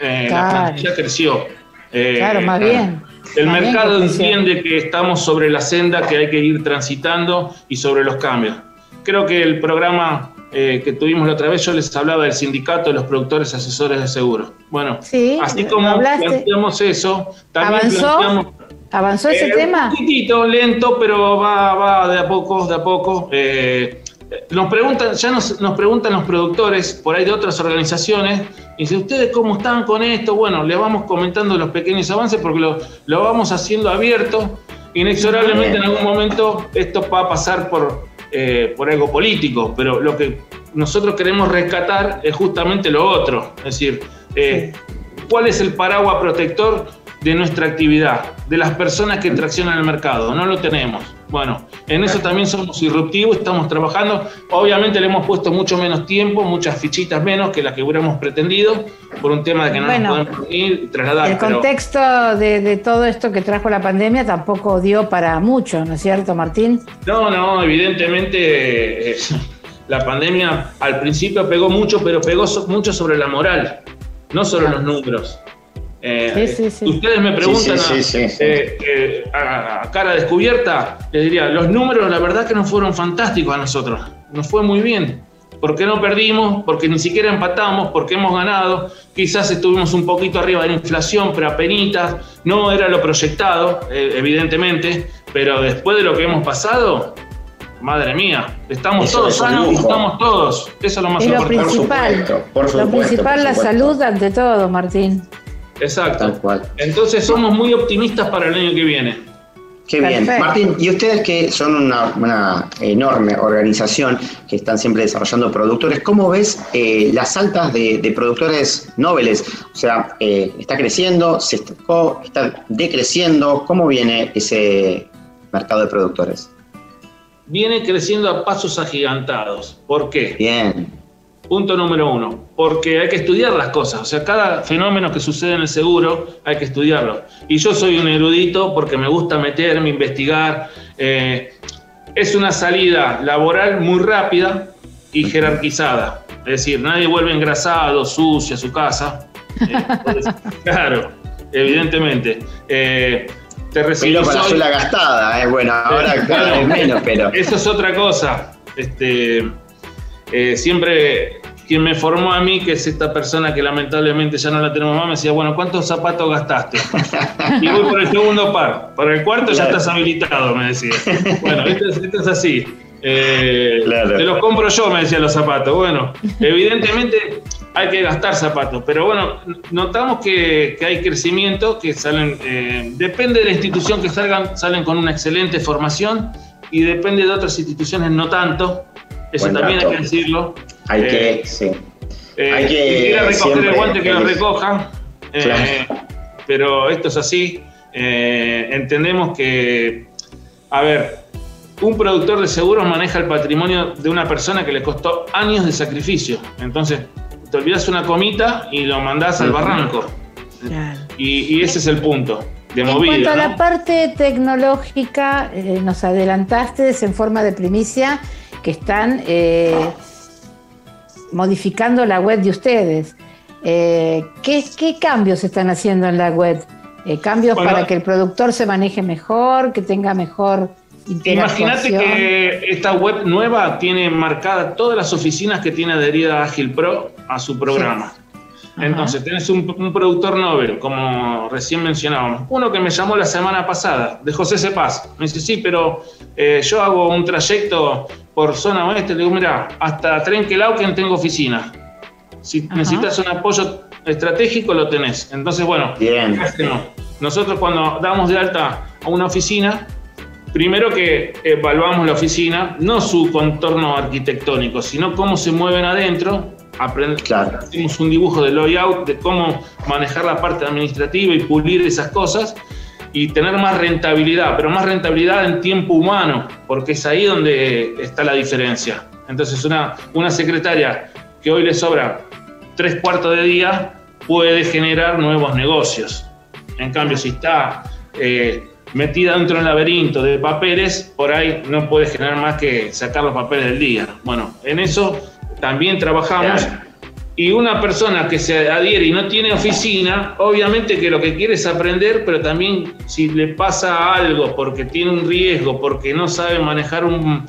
Eh, 0.00 0.28
la 0.30 0.50
plantilla 0.50 0.94
creció. 0.94 1.46
Eh, 1.92 2.14
claro, 2.18 2.40
más 2.42 2.60
bien. 2.60 3.02
El 3.36 3.46
mercado 3.46 4.02
entiende 4.02 4.62
que 4.62 4.78
estamos 4.78 5.24
sobre 5.24 5.48
la 5.48 5.60
senda 5.60 6.06
que 6.06 6.16
hay 6.16 6.30
que 6.30 6.38
ir 6.38 6.64
transitando 6.64 7.54
y 7.68 7.76
sobre 7.76 8.04
los 8.04 8.16
cambios. 8.16 8.56
Creo 9.04 9.26
que 9.26 9.42
el 9.42 9.60
programa 9.60 10.30
que 10.52 10.94
tuvimos 11.00 11.26
la 11.26 11.32
otra 11.32 11.48
vez, 11.48 11.64
yo 11.64 11.72
les 11.72 11.96
hablaba 11.96 12.24
del 12.24 12.34
sindicato 12.34 12.90
de 12.90 12.94
los 12.94 13.04
productores 13.04 13.54
asesores 13.54 13.98
de 13.98 14.06
seguro. 14.06 14.52
Bueno, 14.68 14.98
así 15.00 15.64
como 15.64 15.98
planteamos 15.98 16.78
eso, 16.82 17.34
también 17.52 17.86
¿Avanzó? 17.86 18.54
¿Avanzó 18.90 19.30
ese 19.30 19.48
tema? 19.48 19.84
Un 19.84 19.90
poquitito, 19.92 20.46
lento, 20.46 20.98
pero 21.00 21.38
va, 21.38 21.74
va 21.74 22.08
de 22.08 22.18
a 22.18 22.28
poco, 22.28 22.66
de 22.66 22.74
a 22.74 22.84
poco. 22.84 23.30
Nos 24.50 24.70
preguntan, 24.70 25.14
ya 25.14 25.30
nos, 25.30 25.52
preguntan 25.76 26.12
los 26.12 26.24
productores 26.24 26.94
por 26.94 27.16
ahí 27.16 27.24
de 27.24 27.32
otras 27.32 27.58
organizaciones, 27.60 28.42
y 28.78 28.86
si 28.86 28.96
ustedes 28.96 29.30
cómo 29.32 29.56
están 29.56 29.84
con 29.84 30.02
esto, 30.02 30.34
bueno, 30.34 30.62
les 30.64 30.78
vamos 30.78 31.04
comentando 31.04 31.56
los 31.56 31.70
pequeños 31.70 32.10
avances 32.10 32.40
porque 32.40 32.60
lo, 32.60 33.22
vamos 33.22 33.52
haciendo 33.52 33.90
abierto. 33.90 34.58
Inexorablemente 34.94 35.78
en 35.78 35.84
algún 35.84 36.04
momento 36.04 36.66
esto 36.74 37.08
va 37.08 37.20
a 37.20 37.28
pasar 37.28 37.70
por, 37.70 38.06
eh, 38.30 38.74
por 38.76 38.90
algo 38.90 39.10
político, 39.10 39.72
pero 39.74 40.00
lo 40.00 40.16
que 40.16 40.38
nosotros 40.74 41.14
queremos 41.14 41.48
rescatar 41.48 42.20
es 42.22 42.34
justamente 42.34 42.90
lo 42.90 43.06
otro, 43.06 43.52
es 43.58 43.64
decir, 43.64 44.00
eh, 44.34 44.72
cuál 45.28 45.46
es 45.46 45.60
el 45.60 45.74
paraguas 45.74 46.16
protector 46.16 46.86
de 47.22 47.34
nuestra 47.34 47.66
actividad, 47.66 48.32
de 48.48 48.56
las 48.56 48.72
personas 48.72 49.18
que 49.18 49.30
traccionan 49.30 49.78
el 49.78 49.84
mercado, 49.84 50.34
no 50.34 50.44
lo 50.46 50.58
tenemos. 50.58 51.02
Bueno, 51.32 51.66
en 51.88 52.04
eso 52.04 52.18
también 52.18 52.46
somos 52.46 52.78
disruptivos, 52.78 53.38
estamos 53.38 53.66
trabajando. 53.66 54.28
Obviamente 54.50 55.00
le 55.00 55.06
hemos 55.06 55.26
puesto 55.26 55.50
mucho 55.50 55.78
menos 55.78 56.04
tiempo, 56.04 56.42
muchas 56.42 56.78
fichitas 56.78 57.24
menos 57.24 57.48
que 57.48 57.62
las 57.62 57.72
que 57.72 57.82
hubiéramos 57.82 58.18
pretendido, 58.18 58.84
por 59.22 59.32
un 59.32 59.42
tema 59.42 59.64
de 59.64 59.72
que 59.72 59.80
no 59.80 59.98
nos 59.98 60.28
podemos 60.28 60.50
ir 60.50 60.80
y 60.84 60.86
trasladar. 60.88 61.30
El 61.30 61.38
contexto 61.38 62.36
de, 62.36 62.76
todo 62.84 63.06
esto 63.06 63.32
que 63.32 63.40
trajo 63.40 63.70
la 63.70 63.80
pandemia 63.80 64.26
tampoco 64.26 64.78
dio 64.78 65.08
para 65.08 65.40
mucho, 65.40 65.82
¿no 65.86 65.94
es 65.94 66.02
cierto, 66.02 66.34
Martín? 66.34 66.80
No, 67.06 67.30
no, 67.30 67.62
evidentemente 67.62 69.12
eh, 69.12 69.16
la 69.88 70.04
pandemia 70.04 70.72
al 70.80 71.00
principio 71.00 71.48
pegó 71.48 71.70
mucho, 71.70 72.04
pero 72.04 72.20
pegó 72.20 72.44
mucho 72.68 72.92
sobre 72.92 73.16
la 73.16 73.26
moral, 73.26 73.80
no 74.34 74.44
sobre 74.44 74.68
los 74.68 74.82
números. 74.82 75.38
Eh, 76.04 76.66
ustedes 76.80 77.20
me 77.20 77.30
preguntan 77.30 77.78
eh, 77.94 78.76
eh, 78.80 79.30
a, 79.32 79.88
cara 79.92 80.14
descubierta, 80.14 80.98
les 81.12 81.22
diría, 81.22 81.48
los 81.48 81.68
números 81.68 82.10
la 82.10 82.18
verdad 82.18 82.44
que 82.44 82.54
no 82.54 82.64
fueron 82.64 82.92
fantásticos 82.92 83.54
a 83.54 83.58
nosotros, 83.58 84.00
nos 84.32 84.48
fue 84.48 84.64
muy 84.64 84.80
bien. 84.80 85.22
Porque 85.60 85.86
no 85.86 86.00
perdimos, 86.00 86.64
porque 86.64 86.88
ni 86.88 86.98
siquiera 86.98 87.32
empatamos, 87.32 87.92
porque 87.92 88.14
hemos 88.14 88.34
ganado, 88.34 88.90
quizás 89.14 89.48
estuvimos 89.52 89.94
un 89.94 90.04
poquito 90.04 90.40
arriba 90.40 90.62
de 90.62 90.68
la 90.68 90.74
inflación, 90.74 91.30
pero 91.32 91.50
apenas, 91.50 92.16
no 92.42 92.72
era 92.72 92.88
lo 92.88 93.00
proyectado, 93.00 93.78
evidentemente, 93.92 95.08
pero 95.32 95.62
después 95.62 95.98
de 95.98 96.02
lo 96.02 96.16
que 96.16 96.24
hemos 96.24 96.44
pasado, 96.44 97.14
madre 97.80 98.12
mía, 98.12 98.58
estamos 98.68 99.12
todos 99.12 99.36
sanos, 99.36 99.68
estamos 99.68 100.18
todos, 100.18 100.68
eso 100.82 100.98
es 100.98 101.04
lo 101.04 101.10
más 101.10 101.24
importante. 101.24 101.54
Lo 101.54 101.62
principal, 101.62 102.44
lo 102.74 102.90
principal 102.90 103.44
la 103.44 103.54
salud 103.54 104.02
ante 104.02 104.32
todo, 104.32 104.68
Martín. 104.68 105.22
Exacto. 105.80 106.40
Entonces 106.76 107.24
somos 107.24 107.54
muy 107.54 107.72
optimistas 107.74 108.28
para 108.28 108.48
el 108.48 108.54
año 108.54 108.74
que 108.74 108.84
viene. 108.84 109.32
Qué 109.88 110.00
bien. 110.00 110.26
Martín, 110.26 110.76
y 110.78 110.90
ustedes 110.90 111.22
que 111.22 111.50
son 111.50 111.74
una, 111.74 112.70
enorme 112.80 113.34
organización 113.36 114.18
que 114.48 114.56
están 114.56 114.78
siempre 114.78 115.02
desarrollando 115.02 115.50
productores, 115.50 116.00
¿cómo 116.00 116.30
ves 116.30 116.62
eh, 116.72 117.10
las 117.12 117.36
altas 117.36 117.72
de, 117.72 118.12
productores 118.14 118.92
nobles? 118.96 119.44
O 119.72 119.76
sea, 119.76 120.16
eh, 120.20 120.52
¿está 120.58 120.76
creciendo? 120.76 121.40
¿Se 121.40 121.56
estancó? 121.56 122.22
¿Está 122.24 122.64
decreciendo? 122.68 123.64
¿Cómo 123.66 123.86
viene 123.86 124.30
ese 124.34 125.08
mercado 125.52 125.82
de 125.82 125.86
productores? 125.88 126.48
Viene 127.46 127.82
creciendo 127.82 128.30
a 128.30 128.44
pasos 128.44 128.78
agigantados. 128.78 129.80
¿Por 129.86 130.08
qué? 130.10 130.36
Bien. 130.38 131.01
Punto 131.48 131.76
número 131.76 132.10
uno, 132.10 132.48
porque 132.56 133.00
hay 133.00 133.08
que 133.08 133.16
estudiar 133.16 133.52
las 133.52 133.68
cosas. 133.68 134.02
O 134.02 134.04
sea, 134.04 134.24
cada 134.24 134.62
fenómeno 134.62 135.10
que 135.10 135.20
sucede 135.20 135.54
en 135.54 135.62
el 135.62 135.68
seguro 135.68 136.38
hay 136.44 136.56
que 136.56 136.64
estudiarlo. 136.64 137.22
Y 137.48 137.58
yo 137.58 137.74
soy 137.74 137.98
un 137.98 138.08
erudito 138.08 138.72
porque 138.74 138.96
me 138.96 139.08
gusta 139.08 139.38
meterme, 139.38 139.90
investigar. 139.90 140.70
Eh, 140.96 141.52
es 142.14 142.34
una 142.34 142.52
salida 142.52 143.20
laboral 143.22 143.80
muy 143.80 144.00
rápida 144.00 144.68
y 145.12 145.24
jerarquizada. 145.24 146.24
Es 146.40 146.64
decir, 146.64 146.80
nadie 146.80 147.06
vuelve 147.06 147.32
engrasado, 147.32 148.04
sucio 148.04 148.54
a 148.54 148.58
su 148.58 148.72
casa. 148.72 149.28
Eh, 149.60 149.84
claro, 150.64 151.10
evidentemente. 151.52 152.38
Eh, 152.68 153.26
te 153.72 153.82
recibí 153.82 154.14
con 154.14 154.34
la 154.34 154.42
suela 154.42 154.68
gastada, 154.68 155.46
bueno, 155.46 155.72
ahora 155.72 156.26
claro, 156.26 156.66
menos, 156.66 157.00
pero. 157.04 157.32
Eso 157.32 157.56
es 157.56 157.66
otra 157.66 157.94
cosa. 157.94 158.52
Este, 158.76 159.50
siempre 160.56 161.40
quien 161.66 161.82
me 161.82 161.94
formó 161.94 162.32
a 162.32 162.40
mí, 162.40 162.60
que 162.60 162.72
es 162.72 162.86
esta 162.86 163.12
persona 163.12 163.54
que 163.54 163.62
lamentablemente 163.62 164.36
ya 164.36 164.50
no 164.50 164.60
la 164.60 164.72
tenemos 164.72 164.96
más, 164.96 165.04
me 165.06 165.10
decía, 165.12 165.32
bueno, 165.32 165.54
¿cuántos 165.54 165.86
zapatos 165.86 166.28
gastaste? 166.28 166.78
y 167.62 167.68
voy 167.68 167.84
por 167.84 168.00
el 168.00 168.10
segundo 168.10 168.52
par. 168.52 168.94
Para 168.94 169.14
el 169.14 169.24
cuarto 169.24 169.52
ya 169.52 169.64
estás 169.64 169.88
habilitado, 169.88 170.54
me 170.54 170.66
decía. 170.66 170.92
Bueno, 171.40 171.64
esto 171.66 172.20
es, 172.20 172.26
así. 172.26 172.66
Eh, 173.00 173.84
te 173.84 174.22
los 174.22 174.38
compro 174.38 174.68
yo, 174.68 174.90
me 174.90 175.00
decía 175.00 175.18
los 175.18 175.32
zapatos. 175.32 175.74
Bueno, 175.74 176.12
evidentemente 176.40 177.42
hay 177.74 177.88
que 177.88 178.02
gastar 178.02 178.34
zapatos, 178.34 178.82
pero 178.84 179.06
bueno, 179.06 179.40
notamos 179.70 180.22
que, 180.22 180.76
hay 180.84 181.00
crecimiento, 181.00 181.78
que 181.78 181.94
salen, 181.94 182.38
eh, 182.44 182.90
depende 182.96 183.40
de 183.40 183.46
la 183.46 183.52
institución 183.52 184.02
que 184.02 184.08
salgan, 184.08 184.56
salen 184.56 184.84
con 184.84 184.98
una 184.98 185.12
excelente 185.12 185.58
formación 185.58 186.32
y 186.70 186.82
depende 186.82 187.22
de 187.22 187.30
otras 187.30 187.58
instituciones 187.58 188.10
no 188.10 188.28
tanto. 188.28 188.84
Eso 189.32 189.50
también 189.50 189.80
hay 189.80 189.86
que 189.86 190.02
decirlo. 190.02 190.54
Hay 190.88 191.02
que, 191.02 191.32
eh, 191.32 191.40
sí. 191.44 191.70
Eh, 192.36 192.52
hay 192.52 192.66
que 192.66 193.20
recoger 193.20 193.64
el 193.64 193.74
guante 193.74 194.00
que 194.00 194.12
lo 194.12 194.20
recoja. 194.20 194.90
Eh, 195.32 195.86
pero 196.46 196.90
esto 196.90 197.08
es 197.08 197.16
así. 197.16 197.62
entendemos 197.92 199.36
que, 199.36 200.06
a 200.70 200.82
ver, 200.82 201.18
un 201.80 201.96
productor 201.96 202.40
de 202.40 202.46
seguros 202.46 202.86
maneja 202.86 203.18
el 203.18 203.26
patrimonio 203.26 203.94
de 203.94 204.08
una 204.08 204.28
persona 204.28 204.64
que 204.64 204.72
le 204.72 204.82
costó 204.82 205.26
años 205.32 205.64
de 205.64 205.72
sacrificio. 205.72 206.38
Entonces, 206.60 207.00
te 207.50 207.56
olvidas 207.56 207.88
una 207.88 208.02
comita 208.04 208.68
y 208.70 208.84
lo 208.84 209.00
mandás 209.00 209.40
al 209.40 209.52
barranco. 209.52 210.06
Y, 211.16 211.60
ese 211.62 211.78
es 211.78 211.86
el 211.86 211.98
punto. 211.98 212.44
De 212.74 212.82
en 212.82 213.04
cuanto 213.04 213.30
a 213.30 213.36
la 213.36 213.56
parte 213.56 214.14
tecnológica, 214.16 215.50
nos 215.82 216.04
adelantaste 216.04 216.94
en 217.02 217.12
forma 217.12 217.42
de 217.42 217.52
primicia 217.52 218.20
que 218.62 218.70
están 218.70 219.22
modificando 221.32 222.04
la 222.06 222.20
web 222.20 222.40
de 222.40 222.50
ustedes. 222.50 223.16
Eh, 223.64 224.24
¿qué, 224.42 224.96
cambios 225.00 225.44
están 225.44 225.70
haciendo 225.70 226.08
en 226.08 226.18
la 226.18 226.30
web? 226.30 226.64
Eh, 227.04 227.18
¿Cambios 227.18 227.56
para 227.56 227.86
que 227.86 227.94
el 227.94 228.02
productor 228.02 228.52
se 228.52 228.66
maneje 228.66 229.02
mejor, 229.02 229.72
que 229.72 229.82
tenga 229.82 230.14
mejor 230.14 230.70
Imagínate 231.24 231.88
que 231.88 232.60
esta 232.68 232.92
web 232.92 233.24
nueva 233.24 233.76
tiene 233.80 234.08
marcadas 234.08 234.76
todas 234.76 234.96
las 234.96 235.12
oficinas 235.12 235.58
que 235.58 235.72
tiene 235.72 235.94
adherida 235.94 236.44
Agile 236.44 236.68
Pro 236.68 237.10
a 237.26 237.40
su 237.40 237.58
programa. 237.58 238.12
Entonces, 238.78 239.22
tenés 239.22 239.48
un, 239.50 239.92
productor 239.92 240.36
Nobel, 240.36 240.78
como 240.78 241.48
recién 241.50 241.82
mencionábamos. 241.82 242.46
Uno 242.48 242.72
que 242.72 242.80
me 242.80 242.90
llamó 242.90 243.16
la 243.16 243.26
semana 243.26 243.66
pasada, 243.66 244.20
de 244.22 244.32
José 244.32 244.56
Cepaz. 244.56 245.10
Me 245.18 245.26
dice, 245.26 245.40
sí, 245.40 245.58
pero 245.58 246.02
eh, 246.36 246.60
yo 246.62 246.82
hago 246.82 247.08
un 247.08 247.24
trayecto 247.24 248.08
por 248.34 248.54
zona 248.54 248.88
oeste, 248.88 249.14
le 249.14 249.24
digo, 249.24 249.34
mira, 249.34 249.68
hasta 249.78 250.22
Trenquelauquen 250.22 250.94
tengo 250.94 251.14
oficina. 251.14 251.70
Si 252.40 252.62
necesitas 252.62 253.18
un 253.18 253.28
apoyo 253.28 253.82
estratégico, 254.04 254.74
lo 254.74 254.88
tenés. 254.88 255.32
Entonces, 255.32 255.64
bueno, 255.66 255.94
Bien. 255.98 256.40
nosotros 257.20 257.58
cuando 257.58 257.98
damos 258.02 258.30
de 258.30 258.38
alta 258.38 258.86
a 259.04 259.08
una 259.08 259.26
oficina, 259.26 259.86
primero 260.52 260.90
que 260.90 261.34
evaluamos 261.44 262.06
la 262.06 262.12
oficina, 262.12 262.76
no 262.80 263.00
su 263.00 263.30
contorno 263.30 263.96
arquitectónico, 263.96 264.82
sino 264.82 265.14
cómo 265.14 265.36
se 265.36 265.52
mueven 265.52 265.84
adentro. 265.84 266.54
Aprendemos 266.78 267.22
claro. 267.22 267.58
Hacemos 267.58 267.98
un 268.00 268.10
dibujo 268.10 268.42
de 268.42 268.52
layout, 268.52 269.06
de 269.06 269.18
cómo 269.18 269.62
manejar 269.86 270.24
la 270.24 270.40
parte 270.40 270.64
administrativa 270.64 271.34
y 271.34 271.40
pulir 271.40 271.82
esas 271.82 272.08
cosas 272.10 272.54
y 273.12 273.28
tener 273.28 273.58
más 273.58 273.78
rentabilidad, 273.78 274.56
pero 274.56 274.70
más 274.70 274.84
rentabilidad 274.84 275.44
en 275.44 275.60
tiempo 275.60 275.94
humano, 275.94 276.48
porque 276.66 276.92
es 276.92 277.04
ahí 277.04 277.26
donde 277.26 277.94
está 278.00 278.24
la 278.24 278.32
diferencia. 278.32 279.06
Entonces 279.28 279.64
una, 279.64 279.94
una 280.14 280.30
secretaria 280.30 281.10
que 281.42 281.50
hoy 281.50 281.62
le 281.62 281.74
sobra 281.74 282.22
tres 282.76 283.00
cuartos 283.00 283.36
de 283.36 283.42
día 283.42 283.94
puede 284.26 284.64
generar 284.64 285.18
nuevos 285.18 285.54
negocios. 285.54 286.24
En 286.78 286.92
cambio, 286.92 287.16
si 287.16 287.30
está 287.30 287.82
eh, 288.18 288.68
metida 288.94 289.36
dentro 289.36 289.56
del 289.56 289.66
laberinto 289.66 290.22
de 290.22 290.38
papeles, 290.38 291.12
por 291.16 291.32
ahí 291.32 291.62
no 291.68 291.88
puede 291.88 292.06
generar 292.06 292.36
más 292.36 292.58
que 292.58 292.92
sacar 292.92 293.24
los 293.24 293.34
papeles 293.34 293.66
del 293.66 293.78
día. 293.78 294.08
Bueno, 294.24 294.54
en 294.64 294.78
eso 294.78 295.20
también 295.62 295.96
trabajamos. 295.96 296.66
Y 297.36 297.52
una 297.52 297.80
persona 297.80 298.28
que 298.28 298.38
se 298.38 298.68
adhiere 298.68 299.06
y 299.06 299.12
no 299.12 299.28
tiene 299.28 299.52
oficina, 299.52 300.34
obviamente 300.38 300.98
que 300.98 301.08
lo 301.08 301.20
que 301.20 301.36
quiere 301.36 301.54
es 301.54 301.64
aprender, 301.66 302.24
pero 302.26 302.40
también 302.40 302.94
si 303.06 303.28
le 303.28 303.54
pasa 303.54 304.12
algo 304.12 304.56
porque 304.56 304.84
tiene 304.84 305.12
un 305.12 305.26
riesgo, 305.26 305.80
porque 305.80 306.12
no 306.12 306.26
sabe 306.26 306.58
manejar 306.58 307.04
un, 307.04 307.46